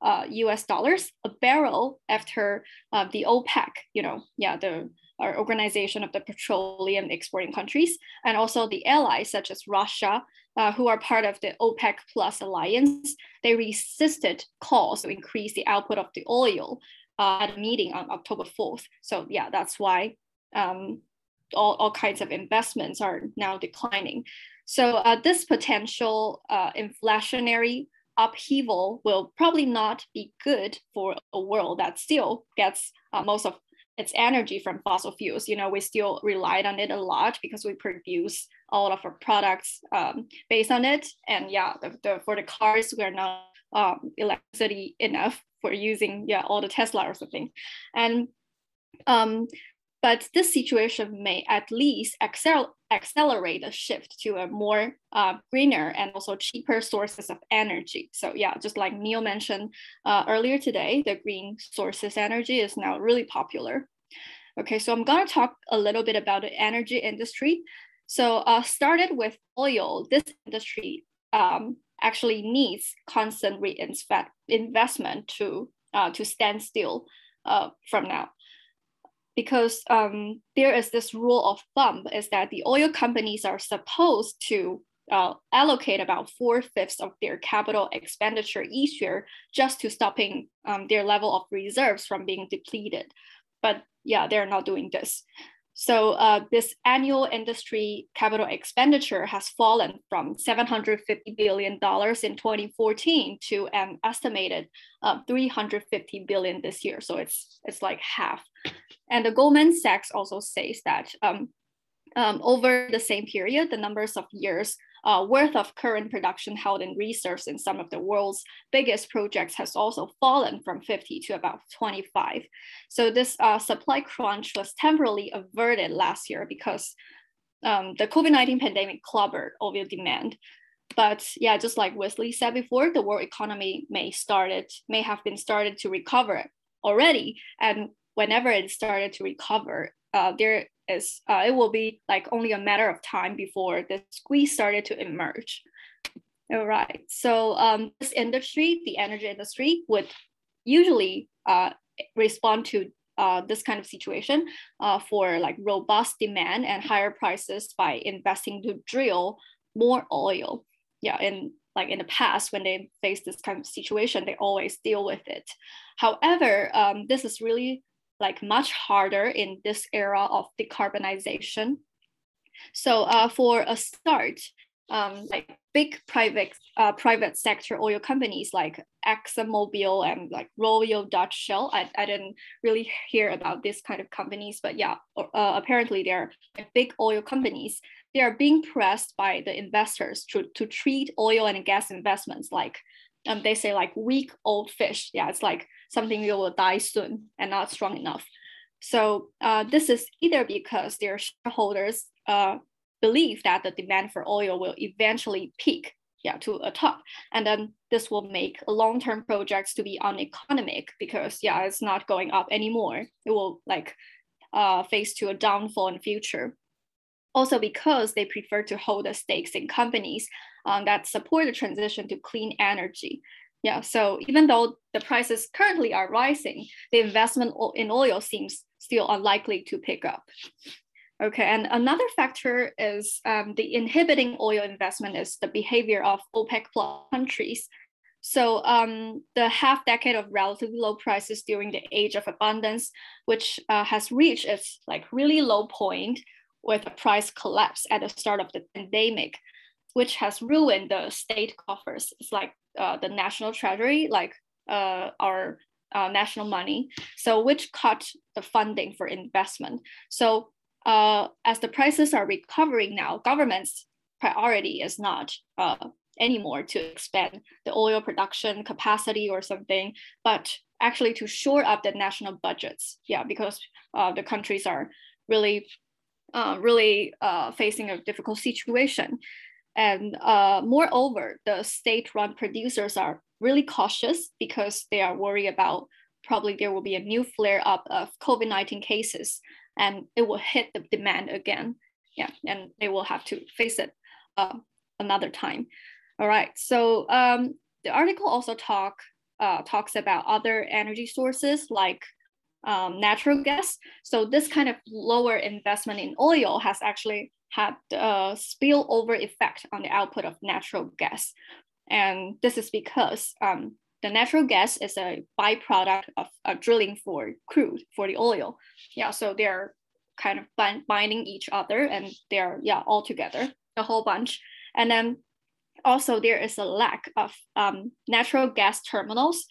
[0.00, 6.04] uh, US dollars a barrel after uh, the OPEC, you know, yeah, the our organization
[6.04, 10.22] of the petroleum exporting countries, and also the allies such as Russia,
[10.56, 15.66] uh, who are part of the OPEC Plus alliance, they resisted calls to increase the
[15.66, 16.80] output of the oil
[17.18, 18.84] uh, at a meeting on October 4th.
[19.02, 20.16] So yeah, that's why
[20.54, 21.02] um,
[21.54, 24.24] all, all kinds of investments are now declining.
[24.64, 27.86] So uh, this potential uh, inflationary
[28.18, 33.58] upheaval will probably not be good for a world that still gets uh, most of
[33.98, 35.48] its energy from fossil fuels.
[35.48, 39.16] You know, we still relied on it a lot because we produce all of our
[39.20, 41.06] products um, based on it.
[41.26, 46.42] And yeah, the, the, for the cars, we're not um, electricity enough for using yeah
[46.46, 47.50] all the Tesla or something,
[47.94, 48.28] and
[49.06, 49.48] um,
[50.02, 55.92] but this situation may at least accel- accelerate a shift to a more uh, greener
[55.96, 58.10] and also cheaper sources of energy.
[58.12, 62.98] So yeah, just like Neil mentioned uh, earlier today, the green sources energy is now
[62.98, 63.88] really popular.
[64.58, 67.62] Okay, so I'm gonna talk a little bit about the energy industry.
[68.06, 76.24] So uh, started with oil, this industry um, actually needs constant reinvestment to uh, to
[76.24, 77.06] stand still
[77.44, 78.28] uh, from now
[79.38, 84.34] because um, there is this rule of thumb is that the oil companies are supposed
[84.48, 90.48] to uh, allocate about four fifths of their capital expenditure each year just to stopping
[90.66, 93.12] um, their level of reserves from being depleted.
[93.62, 95.22] But yeah, they're not doing this.
[95.74, 100.98] So uh, this annual industry capital expenditure has fallen from $750
[101.36, 104.66] billion in 2014 to an estimated
[105.04, 107.00] uh, 350 billion this year.
[107.00, 108.42] So it's, it's like half.
[109.10, 111.48] And the Goldman Sachs also says that um,
[112.16, 116.82] um, over the same period, the numbers of years uh, worth of current production held
[116.82, 118.42] in reserves in some of the world's
[118.72, 122.42] biggest projects has also fallen from 50 to about 25.
[122.88, 126.94] So this uh, supply crunch was temporarily averted last year because
[127.62, 130.36] um, the COVID-19 pandemic clobbered oil demand.
[130.96, 135.36] But yeah, just like Wesley said before, the world economy may started may have been
[135.36, 136.44] started to recover
[136.82, 142.26] already, and whenever it started to recover, uh, there is uh, it will be like
[142.32, 145.62] only a matter of time before the squeeze started to emerge.
[146.52, 150.08] All right, so um, this industry, the energy industry, would
[150.64, 151.70] usually uh,
[152.16, 154.46] respond to uh, this kind of situation
[154.80, 159.38] uh, for like robust demand and higher prices by investing to drill
[159.76, 160.64] more oil.
[161.02, 164.78] Yeah, and like in the past when they face this kind of situation, they always
[164.82, 165.48] deal with it.
[165.98, 167.84] However, um, this is really
[168.20, 171.76] like much harder in this era of decarbonization.
[172.72, 174.40] So uh, for a start,
[174.90, 181.34] um, like big private uh, private sector oil companies like ExxonMobil and like Royal Dutch
[181.36, 181.70] Shell.
[181.72, 186.32] I, I didn't really hear about this kind of companies, but yeah, uh, apparently they're
[186.74, 187.80] big oil companies.
[188.14, 192.78] They are being pressed by the investors to, to treat oil and gas investments like
[193.26, 195.10] um, they say like weak old fish.
[195.12, 198.24] Yeah, it's like something that will die soon and not strong enough.
[198.80, 202.58] So uh, this is either because their shareholders uh,
[203.00, 205.94] believe that the demand for oil will eventually peak
[206.24, 207.00] yeah to a top
[207.32, 212.30] and then this will make long-term projects to be uneconomic because yeah it's not going
[212.32, 213.94] up anymore it will like
[214.52, 216.56] uh, face to a downfall in future
[217.34, 220.28] also because they prefer to hold the stakes in companies
[220.66, 223.20] um, that support the transition to clean energy
[223.62, 229.08] yeah so even though the prices currently are rising the investment in oil seems still
[229.08, 230.22] unlikely to pick up
[231.20, 236.66] Okay, and another factor is um, the inhibiting oil investment is the behavior of OPEC
[236.72, 237.68] plus countries.
[238.20, 242.92] So um, the half decade of relatively low prices during the age of abundance,
[243.26, 246.20] which uh, has reached its like really low point
[246.62, 249.38] with a price collapse at the start of the pandemic,
[249.94, 252.12] which has ruined the state coffers.
[252.20, 254.34] It's like uh, the national treasury, like
[254.68, 255.58] uh, our
[255.94, 256.90] uh, national money.
[257.16, 259.80] So which cut the funding for investment.
[260.10, 260.50] So
[260.84, 263.86] uh, as the prices are recovering now, government's
[264.20, 265.88] priority is not uh,
[266.20, 269.94] anymore to expand the oil production capacity or something,
[270.24, 272.98] but actually to shore up the national budgets.
[273.06, 273.60] Yeah, because
[273.94, 274.90] uh, the countries are
[275.28, 275.66] really,
[276.34, 279.18] uh, really uh, facing a difficult situation.
[279.76, 285.86] And uh, moreover, the state-run producers are really cautious because they are worried about
[286.24, 289.40] probably there will be a new flare up of COVID-19 cases
[289.78, 291.76] and it will hit the demand again.
[292.16, 293.92] Yeah, and they will have to face it
[294.36, 294.54] uh,
[294.98, 295.68] another time.
[296.18, 297.54] All right, so um,
[297.84, 298.96] the article also talk
[299.38, 302.02] uh, talks about other energy sources like
[302.64, 303.78] um, natural gas.
[304.02, 309.82] So this kind of lower investment in oil has actually had a spillover effect on
[309.82, 311.32] the output of natural gas.
[311.90, 317.32] And this is because um, the natural gas is a byproduct of uh, drilling for
[317.48, 318.58] crude for the oil.
[318.94, 319.74] Yeah, so they're
[320.20, 324.40] kind of bind, binding each other and they're yeah all together a whole bunch.
[324.76, 325.18] And then
[325.84, 329.46] also there is a lack of um, natural gas terminals,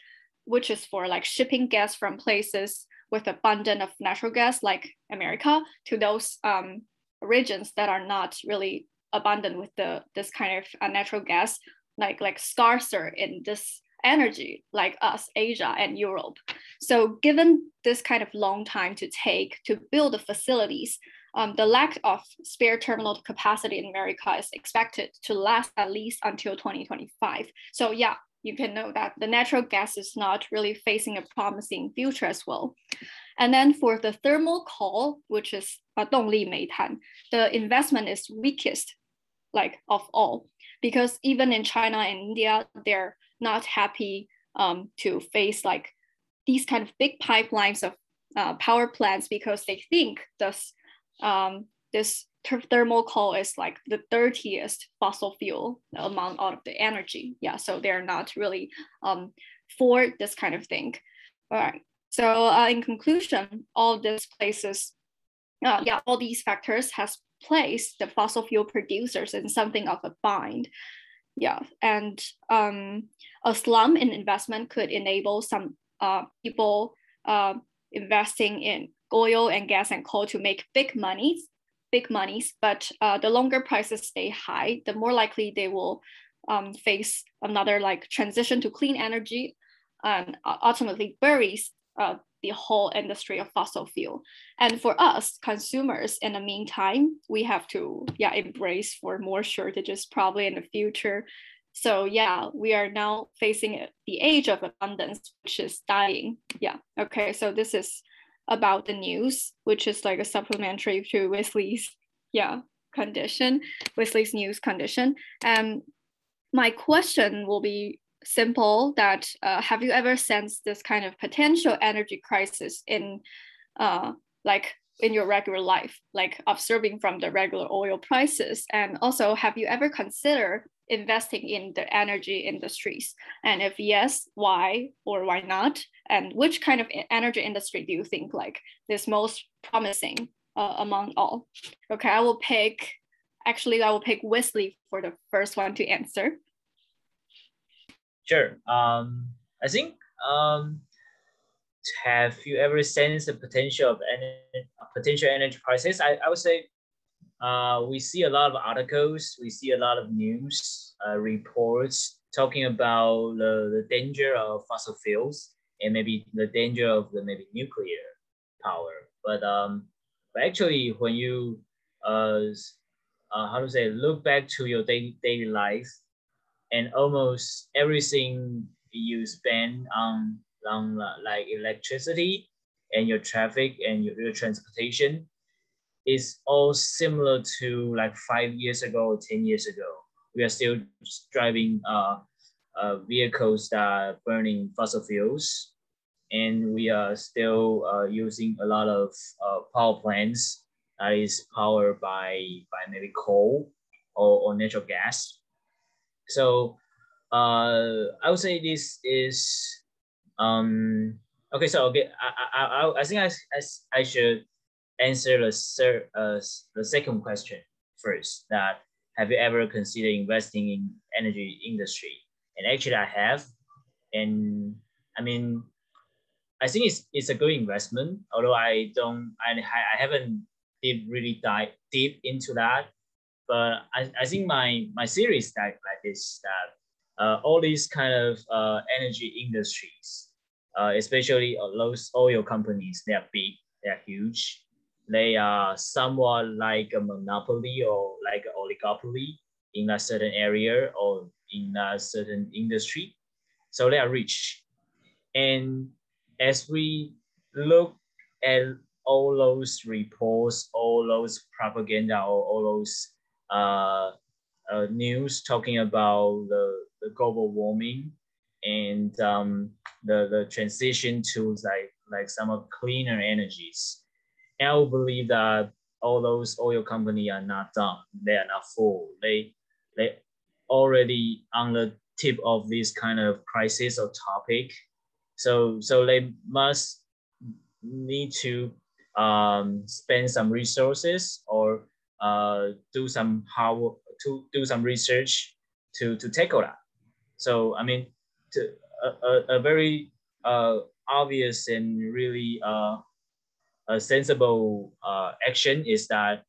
[0.46, 5.62] which is for like shipping gas from places with abundant of natural gas like America
[5.86, 6.82] to those um,
[7.22, 11.60] regions that are not really abundant with the this kind of uh, natural gas
[11.98, 16.38] like like scarcer in this energy like us, Asia and Europe.
[16.82, 21.00] So given this kind of long time to take to build the facilities,
[21.36, 26.20] um, the lack of spare terminal capacity in America is expected to last at least
[26.24, 27.48] until 2025.
[27.74, 28.16] So yeah,
[28.47, 32.43] you can know that the natural gas is not really facing a promising future as
[32.47, 32.75] well.
[33.39, 36.99] And then for the thermal coal, which is uh, 动力煤炭,
[37.31, 38.97] the investment is weakest
[39.53, 40.47] like of all
[40.81, 45.91] because even in China and India, they're not happy um, to face like
[46.47, 47.95] these kind of big pipelines of
[48.37, 50.73] uh, power plants because they think this
[51.21, 52.27] um, this
[52.70, 57.36] thermal coal is like the dirtiest fossil fuel among all of the energy.
[57.42, 58.70] Yeah, so they're not really
[59.04, 59.34] um,
[59.78, 60.96] for this kind of thing.
[61.52, 61.82] All right.
[62.10, 64.94] So uh, in conclusion, all these places,
[65.66, 70.12] uh, yeah, all these factors has placed the fossil fuel producers in something of a
[70.24, 70.70] bind
[71.38, 73.04] yeah and um,
[73.46, 76.94] a slump in investment could enable some uh, people
[77.26, 77.54] uh,
[77.92, 81.48] investing in oil and gas and coal to make big monies
[81.92, 86.02] big monies but uh, the longer prices stay high the more likely they will
[86.48, 89.56] um, face another like transition to clean energy
[90.04, 94.22] and ultimately buries uh, the whole industry of fossil fuel.
[94.60, 100.06] And for us consumers, in the meantime, we have to yeah embrace for more shortages
[100.06, 101.26] probably in the future.
[101.74, 106.38] So yeah, we are now facing the age of abundance, which is dying.
[106.60, 106.78] Yeah.
[107.00, 107.34] Okay.
[107.34, 108.02] So this is
[108.48, 111.96] about the news, which is like a supplementary to Wesley's
[112.32, 112.62] yeah
[112.94, 113.62] condition,
[113.96, 115.16] Wesley's news condition.
[115.44, 115.82] And
[116.54, 121.78] my question will be simple that uh, have you ever sensed this kind of potential
[121.82, 123.22] energy crisis in
[123.80, 128.66] uh, like in your regular life like observing from the regular oil prices?
[128.72, 133.14] And also have you ever considered investing in the energy industries?
[133.44, 135.84] And if yes why or why not?
[136.10, 141.14] And which kind of energy industry do you think like is most promising uh, among
[141.18, 141.48] all?
[141.92, 142.94] Okay i will pick
[143.46, 146.38] actually i will pick wesley for the first one to answer.
[148.28, 148.58] Sure.
[148.68, 149.30] Um,
[149.64, 149.96] I think
[150.28, 150.82] um,
[152.04, 156.02] have you ever sensed the potential of energy, potential energy crisis?
[156.02, 156.66] I, I would say
[157.42, 162.20] uh, we see a lot of articles, we see a lot of news uh, reports
[162.36, 167.48] talking about the, the danger of fossil fuels and maybe the danger of the maybe
[167.54, 168.06] nuclear
[168.64, 168.94] power.
[169.24, 169.88] But um,
[170.34, 171.60] but actually, when you
[172.06, 172.42] uh,
[173.34, 175.90] uh how to say look back to your daily daily life,
[176.72, 182.50] and almost everything you spend on on uh, like electricity
[182.94, 185.28] and your traffic and your, your transportation
[186.06, 189.88] is all similar to like five years ago or 10 years ago.
[190.36, 190.78] We are still
[191.34, 192.20] driving uh,
[192.80, 195.74] uh, vehicles that are burning fossil fuels
[196.32, 199.14] and we are still uh, using a lot of
[199.46, 200.64] uh, power plants
[201.00, 202.42] that is powered by,
[202.72, 203.72] by maybe coal
[204.16, 205.40] or, or natural gas.
[206.28, 206.78] So
[207.32, 209.84] uh, I would say this is
[210.40, 211.20] um,
[211.54, 211.68] okay.
[211.68, 214.46] So okay, I I, I, I think I, I, I should
[215.00, 216.40] answer the sir uh,
[216.76, 217.60] the second question
[217.98, 218.46] first.
[218.50, 218.82] That
[219.18, 222.14] have you ever considered investing in energy industry?
[222.58, 223.46] And actually, I have,
[224.14, 224.76] and
[225.18, 225.64] I mean,
[226.62, 228.20] I think it's it's a good investment.
[228.34, 230.46] Although I don't, I I haven't
[230.82, 232.88] deep really dive deep into that,
[233.48, 236.78] but I, I think my my series like like this that
[237.20, 240.30] uh, all these kind of uh, energy industries,
[240.80, 243.54] uh, especially those oil companies, they are big,
[243.84, 244.64] they are huge.
[245.10, 249.40] They are somewhat like a monopoly or like an oligopoly
[249.74, 253.16] in a certain area or in a certain industry.
[253.72, 254.64] So they are rich.
[255.34, 255.90] And
[256.42, 257.14] as we
[257.56, 257.96] look
[258.44, 258.64] at
[259.06, 263.08] all those reports, all those propaganda, or all those
[263.50, 264.12] uh,
[264.72, 268.12] uh, news talking about the, the global warming
[268.64, 269.70] and um,
[270.04, 274.02] the, the transition to like, like some of cleaner energies.
[274.60, 275.72] And I will believe that
[276.02, 277.98] all those oil companies are not done.
[278.24, 279.10] They are not full.
[279.22, 279.54] They,
[279.96, 280.18] they
[280.70, 284.74] already on the tip of this kind of crisis or topic.
[285.36, 287.04] So, so they must
[287.84, 288.72] need to
[289.18, 291.84] um, spend some resources or
[292.22, 295.56] uh, do some how to do some research
[295.96, 296.78] to to tackle that.
[297.38, 298.08] So I mean,
[298.54, 298.70] to,
[299.04, 300.12] a, a, very
[300.44, 302.98] uh, obvious and really uh,
[303.88, 306.44] a sensible uh, action is that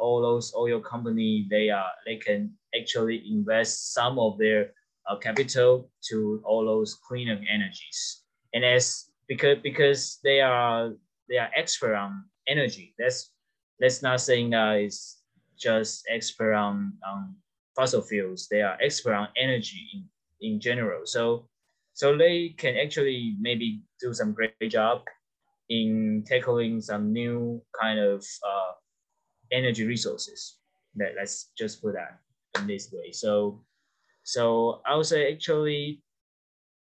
[0.00, 4.72] all those oil company they are they can actually invest some of their
[5.10, 8.22] uh, capital to all those cleaner energies
[8.54, 10.92] and as because because they are
[11.28, 13.30] they are expert on energy that's
[13.78, 15.20] that's not saying that it's
[15.58, 17.34] just expert on, on
[17.76, 18.48] fossil fuels.
[18.50, 20.04] They are expert on energy in,
[20.44, 21.06] in general.
[21.06, 21.48] So,
[21.94, 25.02] so they can actually maybe do some great job
[25.68, 28.72] in tackling some new kind of uh,
[29.52, 30.58] energy resources.
[30.96, 32.20] That let's just put that
[32.60, 33.10] in this way.
[33.12, 33.64] So,
[34.22, 36.02] so I would say actually,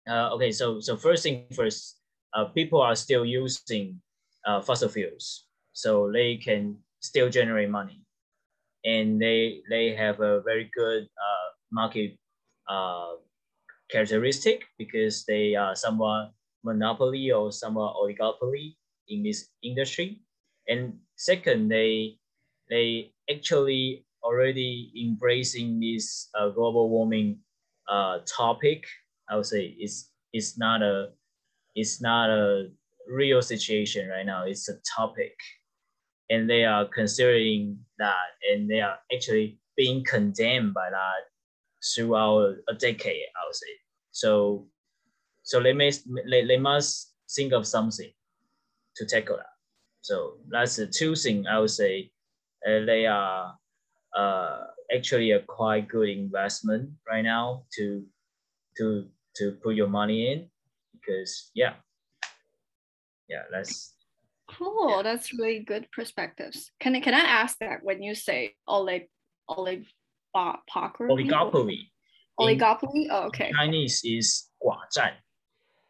[0.08, 0.52] uh, okay.
[0.52, 2.00] So, so first thing first,
[2.34, 4.00] uh, people are still using
[4.46, 8.02] uh, fossil fuels, so they can still generate money
[8.84, 12.16] and they they have a very good uh, market
[12.68, 13.12] uh,
[13.90, 16.32] characteristic because they are somewhat
[16.64, 18.76] monopoly or somewhat oligopoly
[19.08, 20.20] in this industry.
[20.68, 22.18] And second, they
[22.70, 27.38] they actually already embracing this uh, global warming
[27.88, 28.84] uh, topic.
[29.30, 31.10] I would say it's it's not a
[31.74, 32.68] it's not a
[33.08, 34.44] real situation right now.
[34.44, 35.34] It's a topic
[36.30, 41.28] and they are considering that and they are actually being condemned by that
[41.82, 43.74] throughout a decade i would say
[44.10, 44.66] so
[45.42, 45.90] so they may
[46.30, 48.10] they, they must think of something
[48.96, 49.54] to tackle that
[50.00, 52.10] so that's the two things i would say
[52.66, 53.54] uh, they are
[54.16, 54.64] uh,
[54.94, 58.04] actually a quite good investment right now to
[58.76, 59.06] to
[59.36, 60.48] to put your money in
[60.92, 61.74] because yeah
[63.28, 63.94] yeah that's
[64.48, 65.02] Cool.
[65.02, 66.70] That's really good perspectives.
[66.80, 69.08] Can I can I ask that when you say olig
[69.48, 69.86] olig
[71.00, 71.90] oligopoly?
[72.38, 73.06] Oligopoly.
[73.10, 73.50] Oh, okay.
[73.54, 75.12] Chinese is 寡占.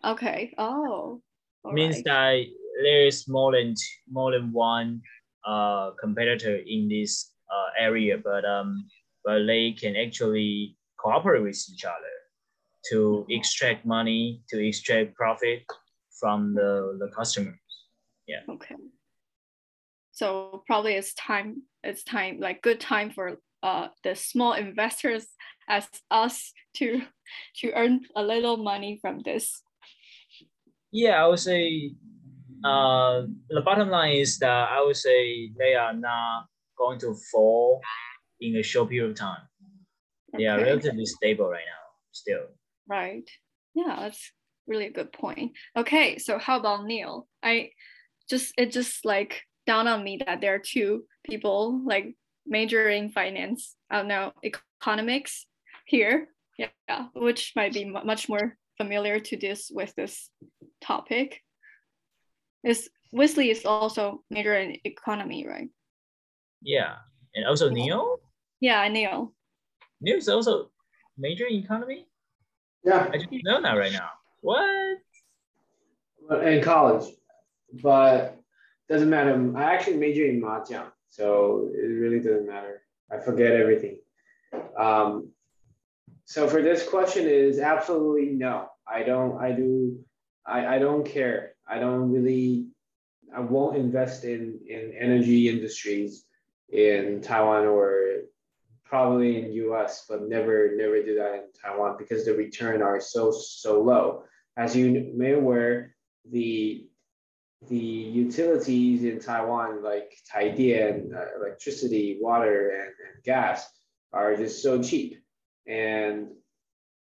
[0.05, 0.55] Okay.
[0.59, 1.21] Oh.
[1.65, 2.05] Means right.
[2.05, 2.45] that
[2.83, 3.75] there is more than
[4.11, 5.03] more than one
[5.45, 8.87] uh, competitor in this uh, area, but um,
[9.25, 12.15] but they can actually cooperate with each other
[12.91, 15.65] to extract money, to extract profit
[16.19, 17.59] from the, the customers.
[18.29, 18.77] yeah okay
[20.13, 25.27] so probably it's time it's time like good time for uh the small investors
[25.69, 27.03] as us to
[27.57, 29.63] to earn a little money from this.
[30.91, 31.93] Yeah i would say
[32.65, 36.47] uh the bottom line is that i would say they are not
[36.77, 37.81] going to fall
[38.41, 39.43] in a short period of time.
[40.35, 40.45] Okay.
[40.45, 42.47] they are relatively stable right now still.
[42.89, 43.29] Right.
[43.75, 44.33] Yeah that's
[44.67, 45.53] really a good point.
[45.77, 47.27] Okay so how about neil?
[47.43, 47.71] I
[48.31, 52.15] just it just like down on me that there are two people like
[52.49, 55.47] majoring finance, I don't know, economics
[55.87, 56.29] here.
[56.59, 60.29] Yeah, which might be much more familiar to this with this
[60.81, 61.41] topic.
[62.65, 65.69] Is Wesley is also major in economy, right?
[66.63, 66.97] Yeah,
[67.35, 68.19] and also Neil.
[68.61, 69.33] Yeah, Neil.
[70.01, 70.71] Neil is also
[71.17, 72.09] major in economy.
[72.85, 74.11] Yeah, I just know that right now.
[74.41, 74.99] What?
[76.43, 77.15] In college,
[77.83, 78.37] but
[78.89, 79.53] doesn't matter.
[79.57, 82.83] I actually major in mahjong, so it really doesn't matter.
[83.11, 83.99] I forget everything.
[84.77, 85.31] Um,
[86.25, 88.69] so for this question is absolutely no.
[88.87, 89.41] I don't.
[89.41, 89.99] I do.
[90.47, 91.55] I, I don't care.
[91.67, 92.67] I don't really.
[93.35, 96.25] I won't invest in in energy industries
[96.71, 98.23] in Taiwan or
[98.85, 103.31] probably in US, but never never do that in Taiwan because the return are so
[103.31, 104.25] so low.
[104.57, 105.95] As you may aware,
[106.31, 106.88] the
[107.67, 113.67] the utilities in Taiwan like Taidian, uh, electricity, water, and, and gas
[114.13, 115.19] are just so cheap,
[115.67, 116.29] and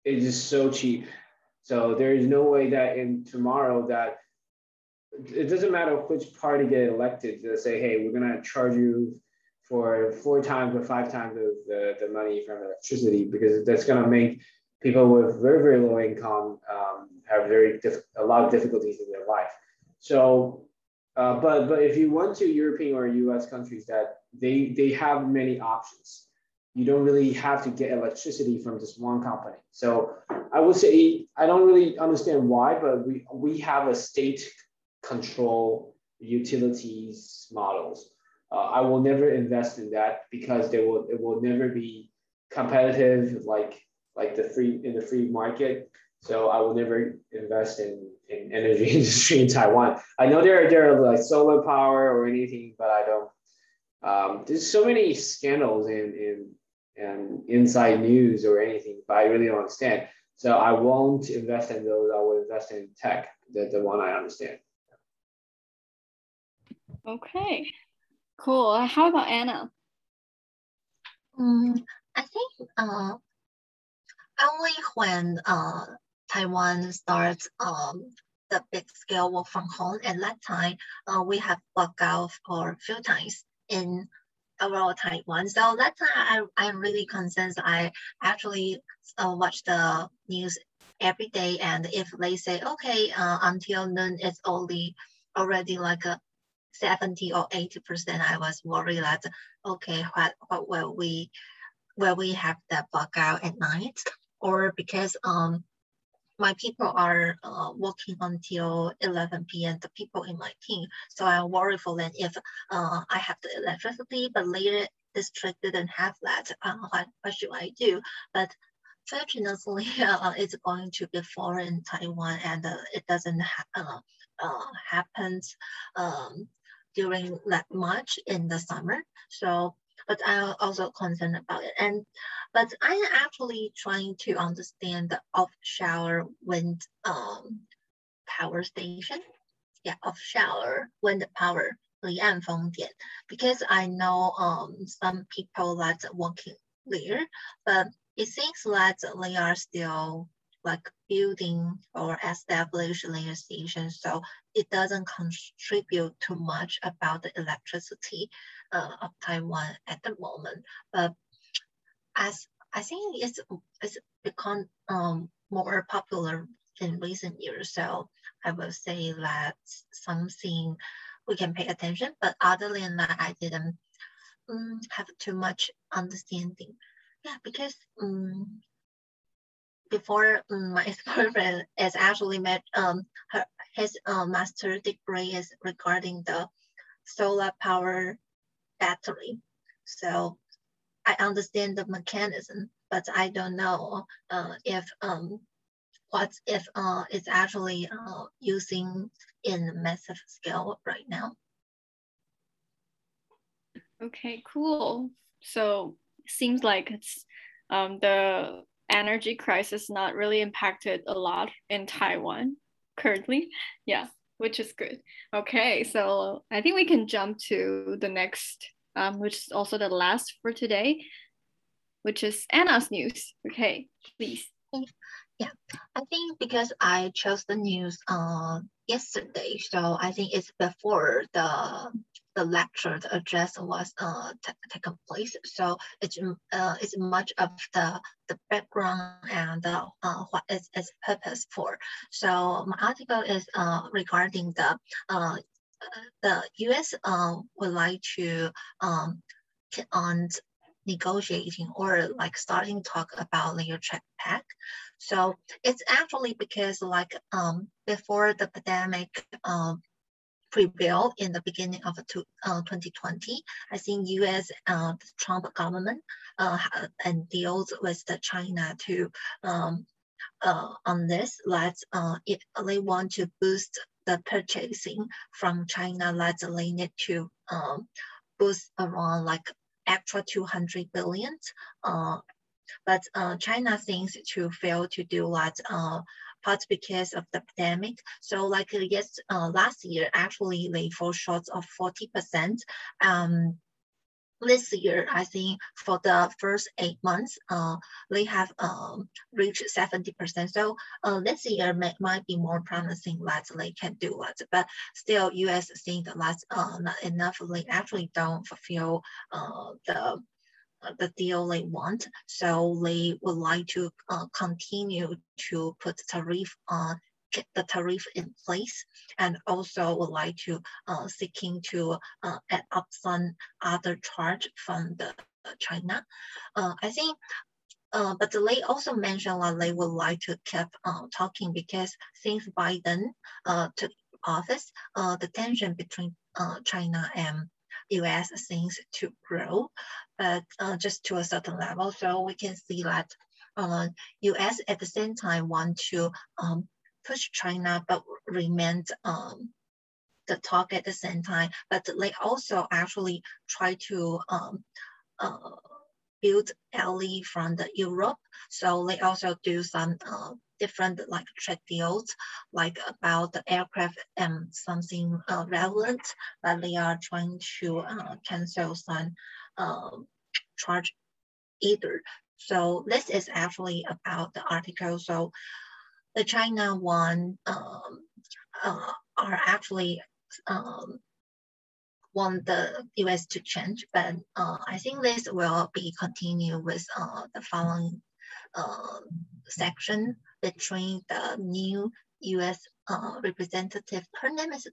[0.03, 1.07] it's just so cheap.
[1.63, 4.17] So there is no way that in tomorrow that
[5.11, 9.19] it doesn't matter which party get elected to say, hey, we're gonna charge you
[9.67, 14.07] for four times or five times of the, the money from electricity because that's to
[14.07, 14.41] make
[14.83, 19.11] people with very very low income um, have very diff- a lot of difficulties in
[19.11, 19.49] their life
[20.09, 20.19] so
[21.17, 24.07] uh, but but if you went to european or us countries that
[24.41, 26.27] they they have many options
[26.73, 29.89] you don't really have to get electricity from just one company so
[30.53, 30.93] i would say
[31.37, 34.41] i don't really understand why but we we have a state
[35.11, 38.09] control utilities models
[38.51, 42.11] uh, I will never invest in that because they will it will never be
[42.51, 43.81] competitive like
[44.15, 45.89] like the free in the free market.
[46.21, 49.99] So I will never invest in, in energy industry in Taiwan.
[50.19, 53.29] I know there are there are like solar power or anything, but I don't.
[54.03, 56.55] Um, there's so many scandals in in
[56.97, 60.07] and inside news or anything, but I really don't understand.
[60.37, 62.11] So I won't invest in those.
[62.13, 64.59] I will invest in tech, the, the one I understand.
[67.07, 67.71] Okay.
[68.37, 68.79] Cool.
[68.79, 69.71] How about Anna?
[71.37, 71.75] Um,
[72.15, 73.13] I think uh,
[74.41, 75.85] only when uh,
[76.35, 78.11] Taiwan starts um,
[78.49, 80.75] the big scale work from home, at that time,
[81.07, 84.09] uh, we have worked out for a few times in
[84.59, 85.47] around Taiwan.
[85.47, 87.53] So that time I, I'm really concerned.
[87.57, 88.81] I actually
[89.17, 90.57] uh, watch the news
[90.99, 91.57] every day.
[91.61, 94.93] And if they say, okay, uh, until noon, it's only
[95.37, 96.19] already like a
[96.73, 99.23] 70 or 80 percent, I was worried that
[99.65, 101.31] okay, what what will we
[101.95, 103.97] will we have the bug out at night,
[104.41, 105.63] or because um
[106.37, 109.77] my people are uh, working until 11 p.m.
[109.81, 112.35] The people in my team, so I worry for them if
[112.71, 116.51] uh, I have the electricity, but later district didn't have that.
[116.61, 118.01] Uh, what, what should I do?
[118.33, 118.53] But
[119.09, 123.99] fortunately, uh, it's going to be foreign in Taiwan, and uh, it doesn't ha- uh,
[124.43, 125.41] uh, happen
[125.95, 126.47] um,
[126.95, 128.97] during that much in the summer.
[129.29, 129.75] So,
[130.08, 131.72] but I'm also concerned about it.
[131.78, 132.04] And,
[132.52, 137.60] but I'm actually trying to understand the offshore wind um,
[138.26, 139.20] power station.
[139.84, 142.88] Yeah, offshore wind power, 离岸风电,
[143.28, 147.26] because I know um, some people that's working there,
[147.64, 150.28] but it seems that they are still
[150.64, 153.99] like building or establish layer stations.
[154.01, 154.21] So
[154.53, 158.29] it doesn't contribute too much about the electricity
[158.71, 160.63] uh, of Taiwan at the moment.
[160.91, 161.13] But
[162.15, 163.39] as I think it's,
[163.81, 166.47] it's become um, more popular
[166.81, 167.73] in recent years.
[167.73, 168.09] So
[168.43, 170.75] I will say that's something
[171.27, 172.11] we can pay attention.
[172.21, 173.77] But other than that, I didn't
[174.49, 176.75] um, have too much understanding.
[177.23, 178.61] Yeah, because um,
[179.89, 186.23] before um, my ex-boyfriend is actually met um her his uh, master degree is regarding
[186.25, 186.47] the
[187.05, 188.17] solar power
[188.79, 189.39] battery.
[189.85, 190.37] So
[191.05, 195.39] I understand the mechanism, but I don't know uh, if um
[196.09, 199.09] what if uh it's actually uh using
[199.43, 201.33] in massive scale right now.
[204.01, 205.09] Okay, cool.
[205.41, 205.95] So
[206.27, 207.25] seems like it's
[207.69, 212.57] um the energy crisis not really impacted a lot in Taiwan
[212.97, 213.49] currently.
[213.85, 214.07] Yeah,
[214.37, 214.99] which is good.
[215.33, 219.89] Okay, so I think we can jump to the next, um, which is also the
[219.89, 221.05] last for today,
[222.03, 223.33] which is Anna's news.
[223.47, 224.45] Okay, please.
[225.39, 225.49] Yeah,
[225.95, 231.91] I think because I chose the news uh, yesterday, so I think it's before the
[232.35, 234.33] the lecture, the address was uh,
[234.69, 235.35] taken place.
[235.45, 236.17] So it's
[236.51, 239.85] uh, it's much of the the background and uh,
[240.31, 241.77] what is its purpose for.
[242.11, 244.77] So my article is uh, regarding the
[245.09, 245.37] uh,
[246.21, 246.93] the U.S.
[247.03, 249.21] Uh, would like to um,
[249.91, 250.29] on
[250.85, 254.45] negotiating or like starting talk about layer track pack.
[254.97, 259.09] So it's actually because like um, before the pandemic
[259.43, 259.81] um,
[260.51, 266.01] prevailed in the beginning of two, uh, 2020, I think US uh, Trump government
[266.37, 266.57] uh,
[267.03, 269.11] and deals with the China to
[269.43, 269.85] um,
[270.41, 276.45] uh, on this, let's uh, if they want to boost the purchasing from China, let's
[276.45, 277.87] they need to um,
[278.37, 279.51] boost around like
[279.87, 281.37] extra 200 billion.
[282.85, 283.01] But
[283.39, 285.55] China seems to fail to do that
[286.45, 287.97] part because of the pandemic.
[288.21, 292.57] So like yes, uh, last year, actually they fall short of 40%.
[293.01, 293.57] Um,
[294.41, 297.77] this year, I think for the first eight months, uh,
[298.11, 300.49] they have um, reached 70%.
[300.49, 304.67] So uh, this year may, might be more promising that they can do it, but
[304.93, 307.37] still US think that's uh, not enough.
[307.41, 310.19] They actually don't fulfill uh, the
[310.99, 312.07] the deal they want.
[312.27, 315.15] So they would like to uh, continue
[315.49, 316.99] to put tariff on
[317.31, 318.85] get the tariff in place
[319.17, 324.95] and also would like to uh, seeking to uh, add up some other charge from
[324.97, 325.13] the
[325.59, 326.05] China.
[326.55, 327.17] Uh, I think
[327.93, 332.47] uh, but they also mentioned that they would like to keep uh, talking because since
[332.49, 333.03] Biden
[333.45, 333.91] uh, took
[334.25, 337.47] office, uh, the tension between uh, China and
[337.91, 339.69] US seems to grow,
[340.17, 341.91] but uh, just to a certain level.
[341.91, 343.09] So we can see that
[343.57, 343.87] uh,
[344.21, 346.67] US at the same time want to um,
[347.05, 349.49] push China, but remained um,
[350.27, 351.51] the talk at the same time.
[351.69, 354.63] But they also actually try to um,
[355.19, 355.37] uh,
[356.21, 358.17] build ally from the Europe.
[358.49, 362.15] So they also do some uh, different like trade deals,
[362.53, 366.01] like about the aircraft and something uh, relevant,
[366.41, 369.09] but they are trying to uh, cancel some uh,
[370.57, 370.93] charge
[371.61, 372.01] either.
[372.37, 374.99] So this is actually about the article.
[374.99, 375.31] So
[376.15, 377.99] the China one um,
[378.63, 380.01] uh, are actually
[380.47, 380.99] um,
[382.13, 387.23] want the US to change, but uh, I think this will be continued with uh,
[387.33, 388.01] the following
[388.55, 388.99] uh,
[389.47, 391.91] section between the new
[392.25, 394.05] US uh, representative.
[394.21, 394.67] Her name is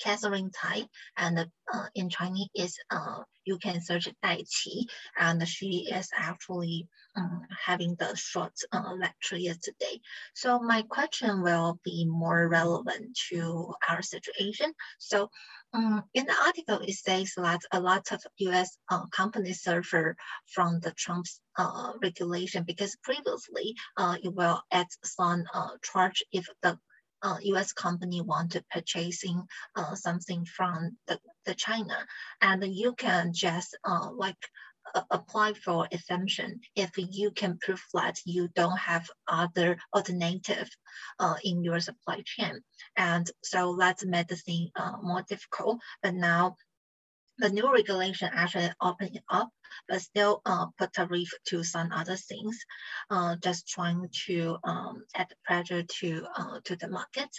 [0.00, 0.84] Katherine Tai,
[1.16, 1.38] and
[1.72, 4.86] uh, in Chinese is uh, you can search Dai Qi,
[5.18, 10.00] and she is actually um, having the short uh, lecture yesterday.
[10.34, 14.72] So my question will be more relevant to our situation.
[14.98, 15.30] So
[15.72, 20.16] um, in the article, it says that a lot of US uh, companies suffer
[20.46, 26.46] from the Trump's uh, regulation because previously uh, it will add some uh, charge if
[26.62, 26.78] the
[27.22, 27.72] uh, U.S.
[27.72, 29.42] company want to purchasing
[29.74, 32.06] uh, something from the, the China,
[32.40, 34.38] and you can just uh, like
[35.10, 40.68] apply for exemption if you can prove that you don't have other alternative
[41.18, 42.60] uh, in your supply chain.
[42.96, 45.78] And so that's made the thing uh, more difficult.
[46.02, 46.56] But now
[47.38, 49.50] the new regulation actually open it up,
[49.88, 52.58] but still uh, put tariff to some other things,
[53.10, 57.30] uh, just trying to um, add pressure to uh, to the market.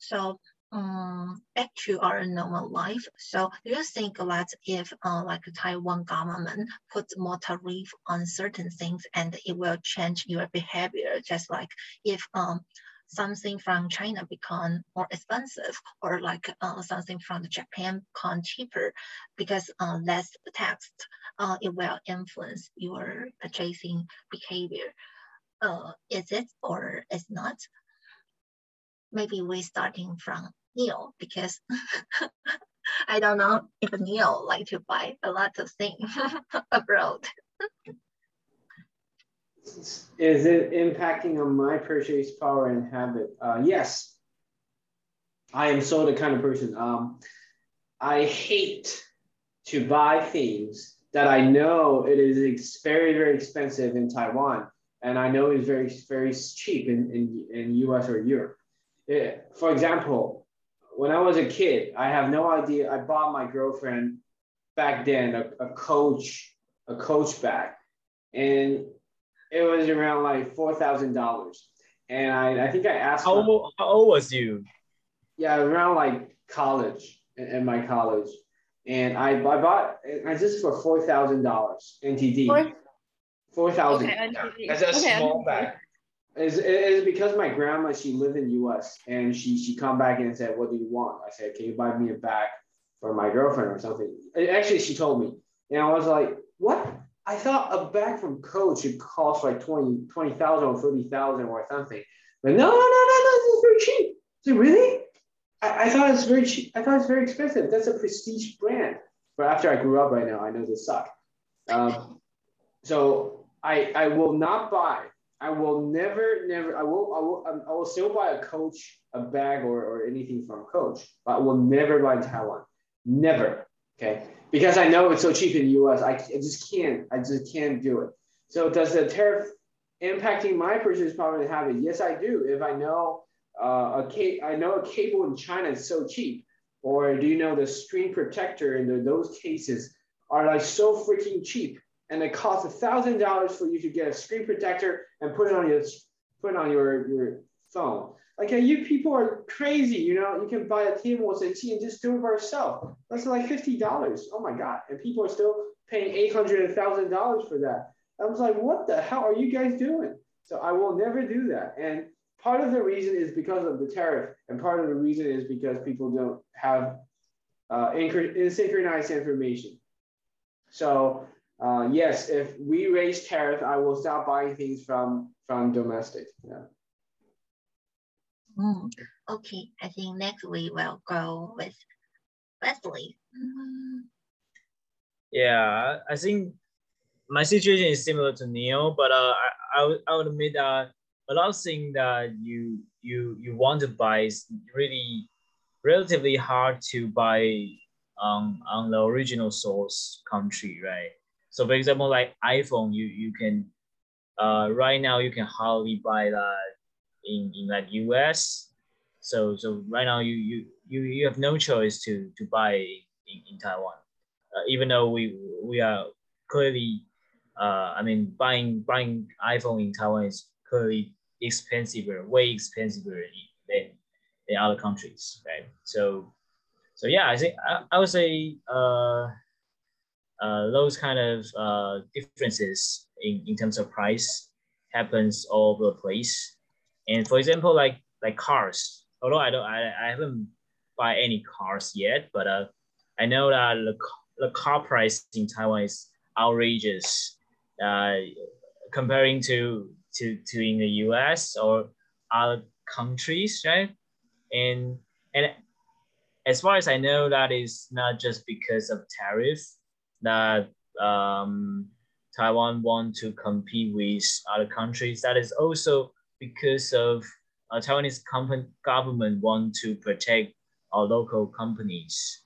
[0.00, 0.40] So
[0.74, 3.06] um, back to our normal life.
[3.16, 8.70] So do you think that if uh, like Taiwan government puts more tariff on certain
[8.70, 11.70] things and it will change your behavior, just like
[12.04, 12.60] if um,
[13.06, 18.92] something from China become more expensive or like uh, something from Japan become cheaper
[19.36, 20.90] because uh, less tax,
[21.38, 24.92] uh, it will influence your purchasing behavior.
[25.62, 27.56] Uh, is it or is not?
[29.12, 31.60] Maybe we starting from Neil because
[33.08, 36.10] I don't know if Neil like to buy a lot of things
[36.72, 37.26] abroad
[40.18, 43.30] is it impacting on my purchase power and habit?
[43.40, 44.14] Uh, yes.
[45.52, 46.76] I am so the kind of person.
[46.76, 47.20] Um,
[48.00, 49.02] I hate
[49.66, 54.66] to buy things that I know it is very, very expensive in Taiwan,
[55.00, 58.56] and I know it's very, very cheap in, in, in US or Europe.
[59.06, 59.36] Yeah.
[59.54, 60.43] For example,
[60.96, 62.92] when I was a kid, I have no idea.
[62.92, 64.18] I bought my girlfriend
[64.76, 66.54] back then a, a coach,
[66.88, 67.70] a coach bag.
[68.32, 68.86] And
[69.50, 71.68] it was around like four thousand dollars,
[72.08, 73.24] and I, I think I asked.
[73.24, 74.64] How old, how old was you?
[75.36, 78.28] Yeah, around like college in, in my college,
[78.86, 82.74] and I, I bought I just for four thousand dollars NTD.
[83.54, 84.10] Four thousand.
[84.10, 85.74] Okay, That's a Okay, small bag.
[86.36, 88.98] Is is because my grandma she lived in U.S.
[89.06, 91.74] and she she come back and said, "What do you want?" I said, "Can you
[91.76, 92.48] buy me a bag
[93.00, 94.12] for my girlfriend or something?"
[94.50, 95.34] Actually, she told me,
[95.70, 96.92] and I was like, "What?"
[97.26, 102.02] I thought a bag from Coach should cost like 20 20,000 or 30,000 or something.
[102.42, 104.16] But no, no, no, no, this is very cheap.
[104.42, 105.00] Said, really?
[105.62, 106.72] I, I thought it's very cheap.
[106.74, 107.70] I thought it's very expensive.
[107.70, 108.96] That's a prestige brand.
[109.38, 111.08] But after I grew up right now, I know they suck.
[111.70, 112.20] Um,
[112.82, 115.04] so I I will not buy.
[115.40, 116.76] I will never, never.
[116.76, 117.14] I will.
[117.14, 117.44] I will.
[117.48, 121.06] um, I will still buy a Coach, a bag, or, or anything from Coach.
[121.26, 122.62] But I will never buy in Taiwan.
[123.04, 123.66] Never.
[123.98, 124.24] Okay.
[124.50, 126.02] Because I know it's so cheap in the U.S.
[126.02, 127.06] I, I just can't.
[127.12, 128.10] I just can't do it.
[128.48, 129.48] So does the tariff
[130.02, 131.76] impacting my purchase power habit?
[131.80, 132.44] Yes, I do.
[132.48, 133.24] If I know
[133.62, 136.44] uh, a ca- I know a cable in China is so cheap,
[136.82, 139.94] or do you know the screen protector and those cases
[140.30, 141.80] are like so freaking cheap,
[142.10, 145.48] and it costs a thousand dollars for you to get a screen protector and put
[145.48, 145.82] it on your
[146.40, 147.40] put it on your your
[147.72, 148.12] phone.
[148.38, 150.42] Like you people are crazy, you know.
[150.42, 152.96] You can buy a table and and just do it by yourself.
[153.08, 154.28] That's like fifty dollars.
[154.32, 154.80] Oh my god!
[154.90, 155.54] And people are still
[155.88, 157.92] paying eight hundred and thousand dollars for that.
[158.20, 160.16] I was like, what the hell are you guys doing?
[160.44, 161.74] So I will never do that.
[161.80, 162.06] And
[162.40, 165.44] part of the reason is because of the tariff, and part of the reason is
[165.44, 166.98] because people don't have
[167.70, 169.78] uh, synchronized information.
[170.70, 171.26] So
[171.62, 176.26] uh, yes, if we raise tariff, I will stop buying things from from domestic.
[176.42, 176.66] Yeah.
[178.58, 178.90] Mm,
[179.28, 181.74] okay, I think next we will go with
[182.62, 183.18] Wesley.
[183.36, 184.06] Mm,
[185.32, 186.54] Yeah, I think
[187.28, 190.90] my situation is similar to Neil, but uh, I, I, would, I would admit that
[191.28, 195.28] a lot of things that you you you want to buy is really
[195.84, 197.68] relatively hard to buy
[198.18, 201.10] on on the original source country, right?
[201.54, 203.70] So for example, like iPhone, you you can
[204.42, 206.66] uh, right now you can hardly buy that
[207.24, 208.74] in, in like US.
[209.20, 213.38] So so right now you you you, you have no choice to to buy in,
[213.46, 213.94] in Taiwan.
[214.50, 216.06] Uh, even though we we are
[216.50, 217.06] clearly
[217.54, 223.94] uh, I mean buying buying iPhone in Taiwan is clearly expensive, way expensive than
[224.48, 225.70] in other countries, right?
[225.84, 226.34] So
[226.96, 229.28] so yeah, I think I, I would say uh,
[230.74, 234.50] those kind of uh, differences in, in terms of price
[234.92, 236.56] happens all over the place.
[237.08, 240.48] And for example, like like cars, although I don't I, I haven't
[240.98, 242.64] buy any cars yet, but uh,
[243.18, 243.96] I know that the,
[244.38, 246.08] the car price in Taiwan is
[246.38, 247.36] outrageous
[247.84, 248.16] uh,
[248.92, 251.90] comparing to, to, to in the US or
[252.32, 252.62] other
[252.92, 253.90] countries, right?
[254.52, 254.98] And,
[255.34, 255.50] and
[256.46, 259.60] as far as I know, that is not just because of tariff
[260.24, 260.68] that
[261.00, 261.88] um,
[262.36, 265.22] Taiwan want to compete with other countries.
[265.22, 267.24] That is also because of
[267.70, 270.52] uh, Taiwanese company, government want to protect
[270.92, 272.42] our local companies,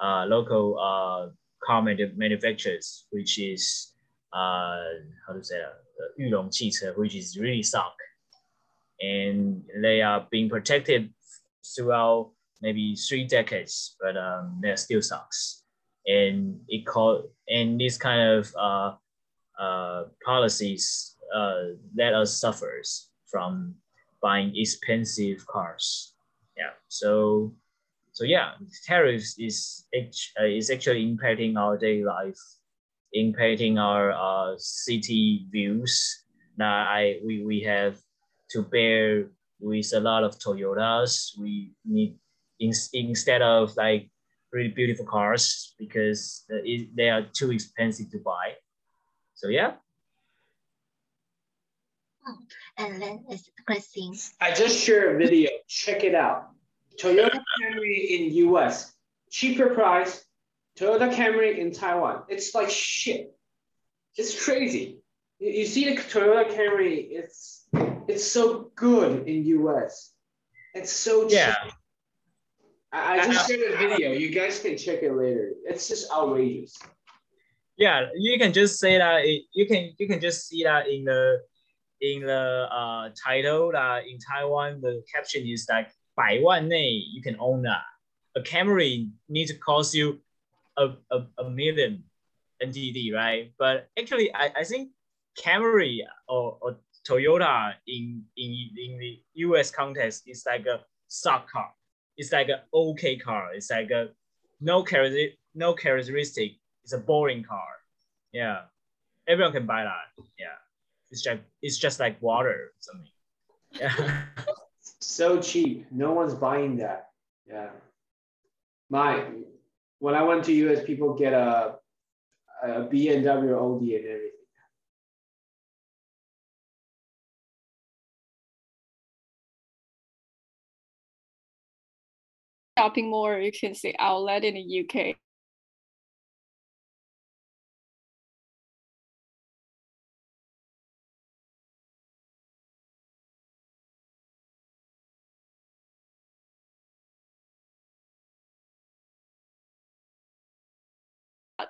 [0.00, 1.30] uh, local uh,
[1.64, 3.92] car manufacturers, which is
[4.32, 4.82] uh,
[5.26, 7.94] how to say that, uh, Yulong 汽车, which is really suck.
[9.00, 11.10] And they are being protected
[11.74, 15.61] throughout maybe three decades, but um, they still sucks.
[16.06, 18.94] And it called and this kind of uh,
[19.58, 23.74] uh, policies uh, let us suffers from
[24.20, 26.14] buying expensive cars.
[26.56, 26.74] Yeah.
[26.88, 27.54] So
[28.12, 28.52] so yeah,
[28.84, 32.40] tariffs is uh, is actually impacting our daily life,
[33.16, 36.24] impacting our uh, city views.
[36.58, 37.96] Now I we, we have
[38.50, 39.30] to bear
[39.60, 41.38] with a lot of Toyotas.
[41.38, 42.18] We need
[42.60, 44.11] in, instead of like
[44.52, 48.54] really beautiful cars because they are too expensive to buy.
[49.34, 49.72] So yeah.
[52.26, 52.36] Oh,
[52.78, 54.14] and then it's Christine.
[54.40, 55.50] I just shared a video.
[55.66, 56.50] Check it out.
[57.00, 58.92] Toyota Camry in US,
[59.30, 60.24] cheaper price.
[60.78, 62.22] Toyota Camry in Taiwan.
[62.28, 63.34] It's like shit.
[64.16, 65.00] It's crazy.
[65.38, 67.66] You, you see the Toyota Camry, it's
[68.08, 70.12] it's so good in US.
[70.74, 71.32] It's so cheap.
[71.32, 71.54] Yeah.
[72.91, 74.11] I, I just shared a video.
[74.11, 75.53] You guys can check it later.
[75.65, 76.77] It's just outrageous.
[77.77, 81.05] Yeah, you can just say that it, you can you can just see that in
[81.05, 81.39] the
[82.01, 87.61] in the uh, title that in Taiwan the caption is like 百万内 you can own
[87.63, 87.83] that.
[88.35, 90.19] A Camry needs to cost you
[90.77, 92.03] a, a, a million
[92.61, 93.51] NTD, right?
[93.57, 94.91] But actually, I, I think
[95.37, 101.71] Camry or, or Toyota in, in, in the US context is like a stock car.
[102.22, 103.52] it's like an okay car.
[103.52, 104.10] It's like a
[104.60, 104.86] no
[105.56, 106.52] no characteristic.
[106.84, 107.72] It's a boring car.
[108.32, 108.60] Yeah,
[109.26, 110.06] everyone can buy that.
[110.38, 110.58] Yeah,
[111.10, 113.10] it's just it's just like water something.
[113.72, 114.22] Yeah.
[115.00, 115.86] so cheap.
[115.90, 117.08] No one's buying that.
[117.48, 117.70] Yeah.
[118.88, 119.26] My
[119.98, 121.74] when I went to US, people get a
[122.62, 124.31] a BMW Audi and everything.
[132.82, 135.16] Shopping mall, you can say outlet in the UK.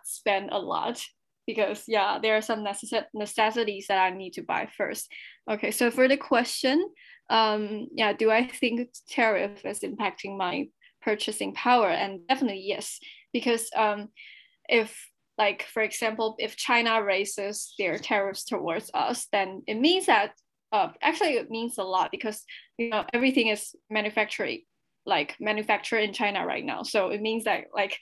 [0.05, 1.01] spend a lot
[1.47, 5.07] because yeah there are some necess- necessities that i need to buy first
[5.49, 6.83] okay so for the question
[7.31, 10.67] um yeah do i think tariff is impacting my
[11.03, 12.99] purchasing power and definitely yes
[13.33, 14.09] because um,
[14.69, 20.33] if like for example if china raises their tariffs towards us then it means that
[20.73, 22.45] uh, actually it means a lot because
[22.79, 24.63] you know everything is manufacturing
[25.07, 26.83] like manufactured in china right now.
[26.83, 27.99] So it means that like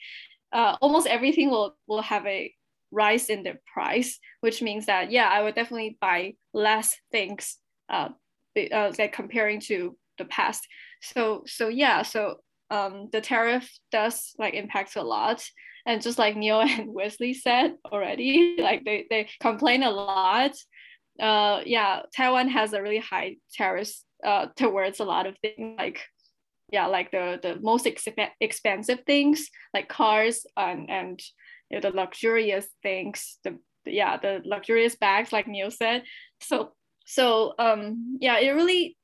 [0.53, 2.53] uh, almost everything will will have a
[2.93, 8.09] rise in the price which means that yeah i would definitely buy less things uh,
[8.73, 10.67] uh like comparing to the past.
[11.01, 12.37] So so yeah so
[12.71, 15.43] um, the tariff does like impact a lot.
[15.85, 20.55] And just like Neil and Wesley said already, like they, they complain a lot.
[21.19, 23.93] Uh, yeah, Taiwan has a really high tariff
[24.25, 26.01] uh, towards a lot of things like
[26.71, 31.21] yeah, like the the most exp- expensive things like cars and and
[31.69, 36.03] you know, the luxurious things, the yeah, the luxurious bags like Neil said.
[36.41, 36.71] So
[37.05, 38.97] so um yeah, it really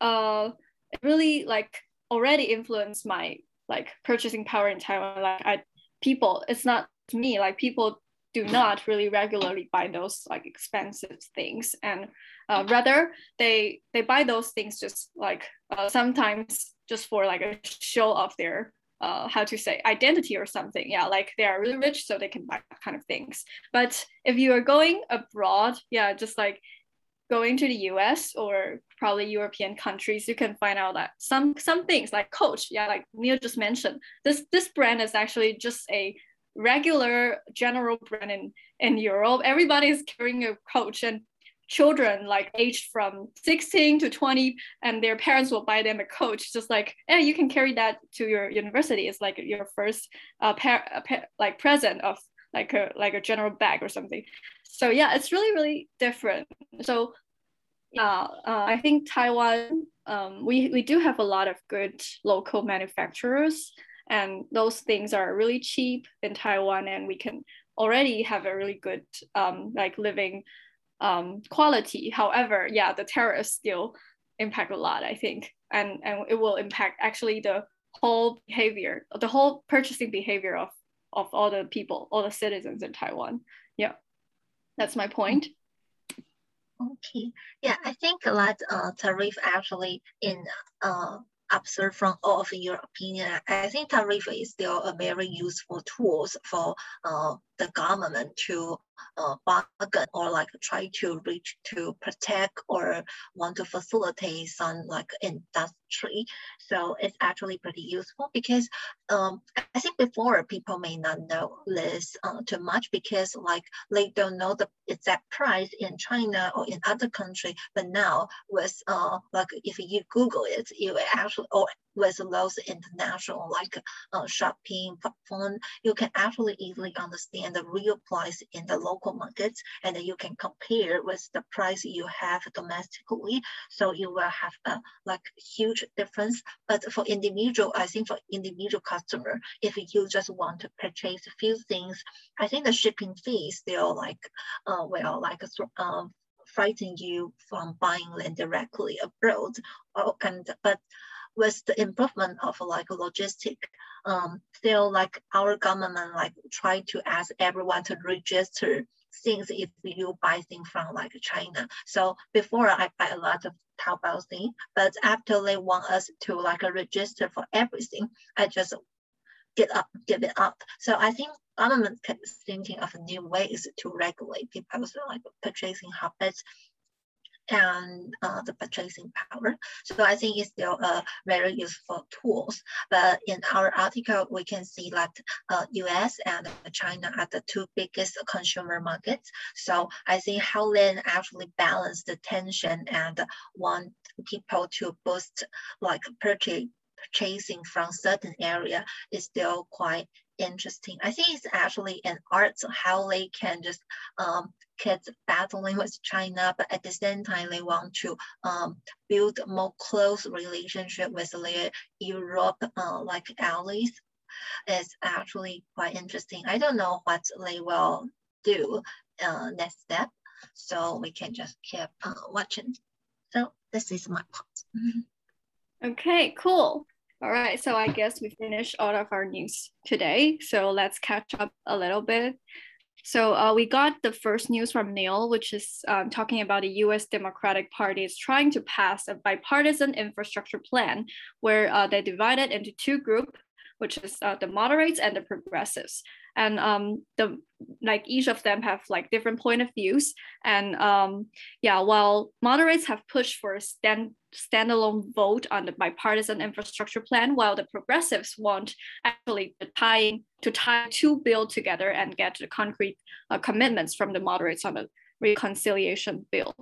[0.00, 0.50] uh
[0.90, 1.78] it really like
[2.12, 3.38] already influenced my
[3.68, 5.22] like purchasing power in Taiwan.
[5.22, 5.62] Like I
[6.02, 8.00] people, it's not me, like people
[8.34, 11.74] do not really regularly buy those like expensive things.
[11.82, 12.08] And
[12.48, 17.58] uh, rather they they buy those things just like uh, sometimes just for like a
[17.64, 20.86] show of their uh, how to say identity or something.
[20.90, 23.44] Yeah like they are really rich so they can buy that kind of things.
[23.72, 26.60] But if you are going abroad yeah just like
[27.32, 28.54] going to the US or
[28.98, 33.04] probably European countries, you can find out that some some things like Coach, yeah, like
[33.14, 36.14] Neil just mentioned, this this brand is actually just a
[36.54, 38.52] regular general brand in,
[38.86, 39.40] in Europe.
[39.44, 41.22] Everybody is carrying a Coach and
[41.68, 46.52] children like aged from 16 to 20 and their parents will buy them a coach
[46.52, 50.02] just like yeah you can carry that to your university it's like your first
[50.42, 50.80] uh, pair,
[51.38, 52.18] like present of
[52.52, 54.22] like a like a general bag or something
[54.72, 56.48] so yeah it's really really different.
[56.80, 57.12] So
[57.92, 58.26] yeah.
[58.46, 63.72] uh, i think taiwan um, we, we do have a lot of good local manufacturers
[64.10, 67.44] and those things are really cheap in taiwan and we can
[67.78, 69.04] already have a really good
[69.34, 70.42] um, like living
[71.00, 72.10] um, quality.
[72.10, 73.94] However yeah the tariffs still
[74.38, 77.62] impact a lot i think and and it will impact actually the
[78.00, 80.68] whole behavior the whole purchasing behavior of
[81.12, 83.40] of all the people all the citizens in taiwan
[84.76, 85.48] that's my point.
[86.80, 90.44] Okay, yeah, I think that uh, tariff actually in
[90.82, 91.18] uh,
[91.52, 96.36] observe from all of your opinion, I think tariff is still a very useful tools
[96.44, 98.78] for uh, the government to
[99.16, 105.10] uh, bargain or like try to reach to protect or want to facilitate some like
[105.22, 106.24] industry.
[106.58, 108.68] So it's actually pretty useful because
[109.08, 109.42] um,
[109.74, 114.38] I think before people may not know this uh, too much because like they don't
[114.38, 117.54] know the exact price in China or in other country.
[117.74, 123.48] But now with uh, like if you Google it, you actually or with those international
[123.50, 123.78] like
[124.12, 129.62] uh, shopping platform, you can actually easily understand the real price in the local markets
[129.82, 133.40] and you can compare with the price you have domestically.
[133.70, 135.22] So you will have a like
[135.56, 136.42] huge difference.
[136.68, 141.36] But for individual, I think for individual customer, if you just want to purchase a
[141.38, 142.02] few things,
[142.38, 144.18] I think the shipping fee is still like,
[144.66, 145.42] uh, well, like
[145.76, 146.04] uh,
[146.46, 149.54] frighten you from buying them directly abroad.
[149.94, 150.78] Oh, and but
[151.36, 153.56] with the improvement of like logistic,
[154.04, 158.84] um, still like our government like trying to ask everyone to register
[159.24, 161.68] things if you buy things from like China.
[161.86, 166.34] So before I buy a lot of Taobao thing, but after they want us to
[166.40, 168.74] like register for everything, I just
[169.56, 170.62] get up, give it up.
[170.80, 176.42] So I think government is thinking of new ways to regulate people's like purchasing habits
[177.50, 179.56] and uh, the purchasing power.
[179.84, 182.62] So I think it's still a very useful tools.
[182.90, 185.10] But in our article, we can see that
[185.48, 189.30] uh, US and China are the two biggest consumer markets.
[189.54, 193.20] So I think how they actually balance the tension and
[193.54, 193.92] want
[194.26, 195.44] people to boost
[195.80, 196.64] like purchase
[197.12, 200.06] purchasing from certain area is still quite
[200.42, 200.98] interesting.
[201.02, 203.82] I think it's actually an art how they can just
[204.18, 208.76] um, kids battling with China, but at the same time they want to um,
[209.08, 211.70] build more close relationship with their
[212.00, 213.92] Europe uh, like allies.
[214.66, 216.42] It's actually quite interesting.
[216.46, 218.08] I don't know what they will
[218.44, 218.82] do
[219.22, 220.08] uh, next step,
[220.54, 222.74] so we can just keep uh, watching.
[223.30, 224.64] So this is my part.
[225.92, 226.86] Okay, cool.
[227.22, 230.38] All right, so I guess we finished all of our news today.
[230.40, 232.34] So let's catch up a little bit.
[233.04, 236.68] So uh, we got the first news from Neil, which is um, talking about the
[236.86, 237.06] U.S.
[237.06, 241.06] Democratic Party is trying to pass a bipartisan infrastructure plan
[241.40, 243.38] where uh, they divided into two groups,
[243.78, 246.02] which is uh, the moderates and the progressives
[246.36, 247.38] and um, the
[247.80, 250.14] like each of them have like different point of views.
[250.44, 251.26] And um,
[251.60, 257.36] yeah while moderates have pushed for a stand standalone vote on the bipartisan infrastructure plan
[257.36, 258.74] while the progressives want
[259.04, 262.96] actually to tie to tie two bills together and get the concrete
[263.30, 264.88] uh, commitments from the moderates on the
[265.20, 266.54] reconciliation bill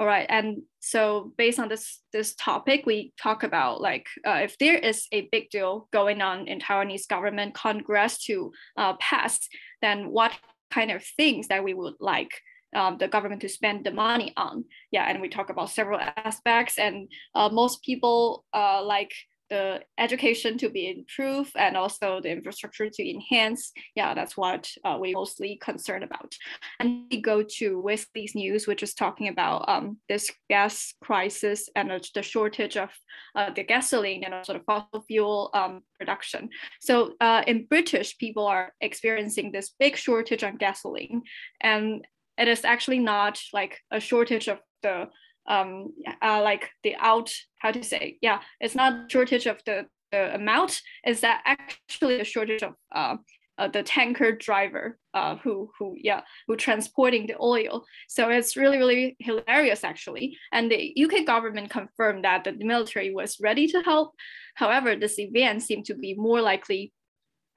[0.00, 4.56] all right, and so based on this this topic, we talk about like uh, if
[4.56, 9.38] there is a big deal going on in Taiwanese government Congress to uh, pass,
[9.82, 10.32] then what
[10.70, 12.32] kind of things that we would like
[12.74, 14.64] um, the government to spend the money on?
[14.90, 19.12] Yeah, and we talk about several aspects, and uh, most people uh, like
[19.50, 23.72] the education to be improved and also the infrastructure to enhance.
[23.94, 26.34] Yeah, that's what uh, we mostly concerned about.
[26.78, 31.90] And we go to Wesley's news, which is talking about um, this gas crisis and
[31.90, 32.90] uh, the shortage of
[33.34, 36.48] uh, the gasoline and also the fossil fuel um, production.
[36.80, 41.22] So uh, in British, people are experiencing this big shortage on gasoline,
[41.60, 42.06] and
[42.38, 45.08] it is actually not like a shortage of the
[45.50, 45.92] um,
[46.22, 50.80] uh, like the out how to say yeah it's not shortage of the, the amount
[51.06, 53.16] is that actually a shortage of uh,
[53.60, 57.84] uh, the tanker driver uh, who who yeah who transporting the oil.
[58.08, 60.38] So it's really really hilarious actually.
[60.50, 64.14] And the uk government confirmed that the military was ready to help.
[64.54, 66.92] However this event seemed to be more likely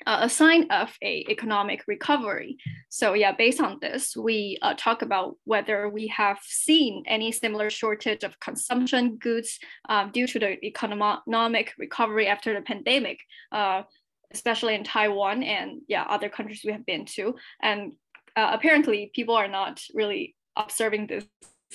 [0.06, 2.58] uh, a sign of a economic recovery.
[2.89, 7.70] So yeah, based on this, we uh, talk about whether we have seen any similar
[7.70, 13.20] shortage of consumption goods um, due to the economic recovery after the pandemic,
[13.51, 13.84] uh,
[14.32, 17.36] especially in Taiwan and yeah, other countries we have been to.
[17.62, 17.93] And
[18.36, 21.26] uh, apparently people are not really observing this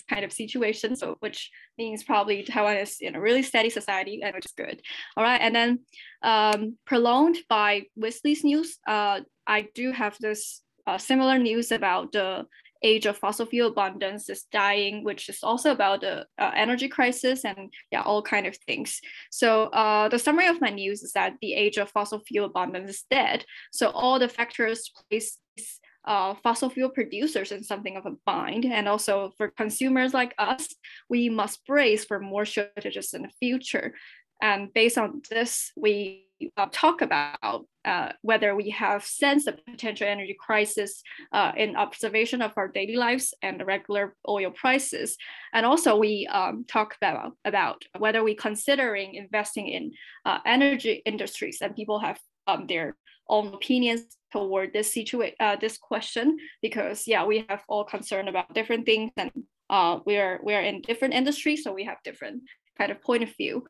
[0.03, 0.96] kind of situation.
[0.96, 4.80] So which means probably Taiwan is in a really steady society and which is good.
[5.16, 5.40] All right.
[5.40, 5.80] And then
[6.22, 12.46] um, prolonged by Wesley's news, uh, I do have this uh, similar news about the
[12.82, 17.44] age of fossil fuel abundance is dying, which is also about the uh, energy crisis
[17.44, 19.01] and yeah, all kind of things.
[19.30, 22.90] So uh, the summary of my news is that the age of fossil fuel abundance
[22.90, 23.44] is dead.
[23.72, 25.38] So all the factors place
[26.09, 28.65] uh, fossil fuel producers in something of a bind.
[28.65, 30.67] And also for consumers like us,
[31.09, 33.95] we must brace for more shortages in the future.
[34.41, 36.25] And based on this, we
[36.57, 41.03] uh, talk about uh, whether we have sensed a potential energy crisis
[41.33, 45.17] uh, in observation of our daily lives and the regular oil prices.
[45.53, 49.93] And also we um, talk about, about whether we considering investing in
[50.25, 52.97] uh, energy industries and people have um, their
[53.29, 58.55] own opinions toward this situation, uh, this question, because yeah, we have all concern about
[58.55, 59.30] different things, and
[59.71, 62.42] uh, we are we are in different industries, so we have different
[62.79, 63.67] kind of point of view.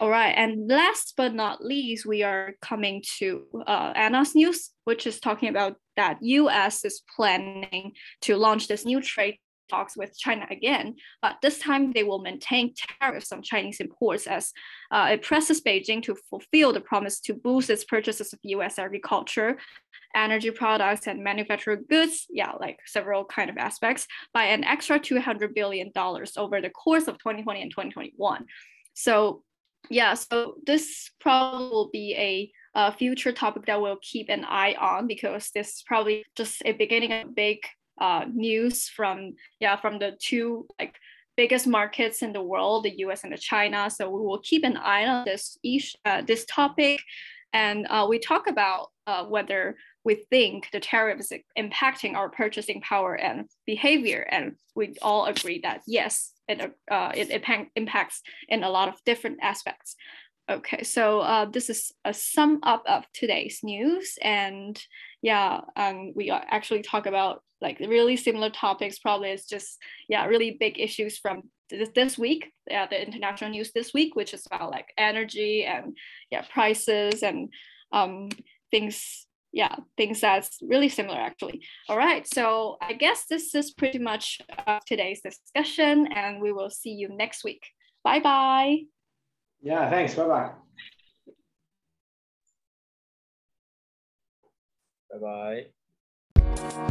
[0.00, 5.06] All right, and last but not least, we are coming to uh, Anna's news, which
[5.06, 6.84] is talking about that U.S.
[6.84, 9.38] is planning to launch this new trade
[9.68, 14.52] talks with China again, but this time they will maintain tariffs on Chinese imports as
[14.90, 19.58] uh, it presses Beijing to fulfill the promise to boost its purchases of US agriculture,
[20.14, 25.54] energy products, and manufactured goods, yeah, like several kind of aspects, by an extra $200
[25.54, 28.46] billion over the course of 2020 and 2021.
[28.94, 29.42] So
[29.90, 34.74] yeah, so this probably will be a a future topic that we'll keep an eye
[34.80, 37.58] on because this is probably just a beginning of a big
[38.00, 40.94] uh, news from yeah from the two like
[41.36, 43.24] biggest markets in the world, the U.S.
[43.24, 43.90] and the China.
[43.90, 47.00] So we will keep an eye on this each uh, this topic,
[47.52, 52.80] and uh, we talk about uh, whether we think the tariff is impacting our purchasing
[52.82, 56.60] power and behavior, and we all agree that yes, it
[56.90, 59.96] uh, it, it impacts in a lot of different aspects.
[60.50, 64.80] Okay, so uh, this is a sum up of today's news, and
[65.22, 69.00] yeah, um, we actually talk about like really similar topics.
[69.00, 69.78] Probably it's just
[70.08, 74.34] yeah, really big issues from this, this week, yeah, the international news this week, which
[74.34, 75.96] is about like energy and
[76.30, 77.48] yeah, prices and
[77.92, 78.28] um,
[78.70, 81.62] things yeah, things that's really similar actually.
[81.88, 86.70] All right, so I guess this is pretty much uh, today's discussion, and we will
[86.70, 87.62] see you next week.
[88.02, 88.78] Bye bye.
[89.62, 90.14] Yeah, thanks.
[90.14, 90.50] Bye bye.
[95.10, 95.83] Bye bye.
[96.56, 96.88] Thank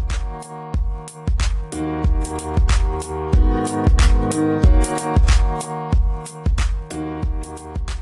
[7.88, 7.93] you.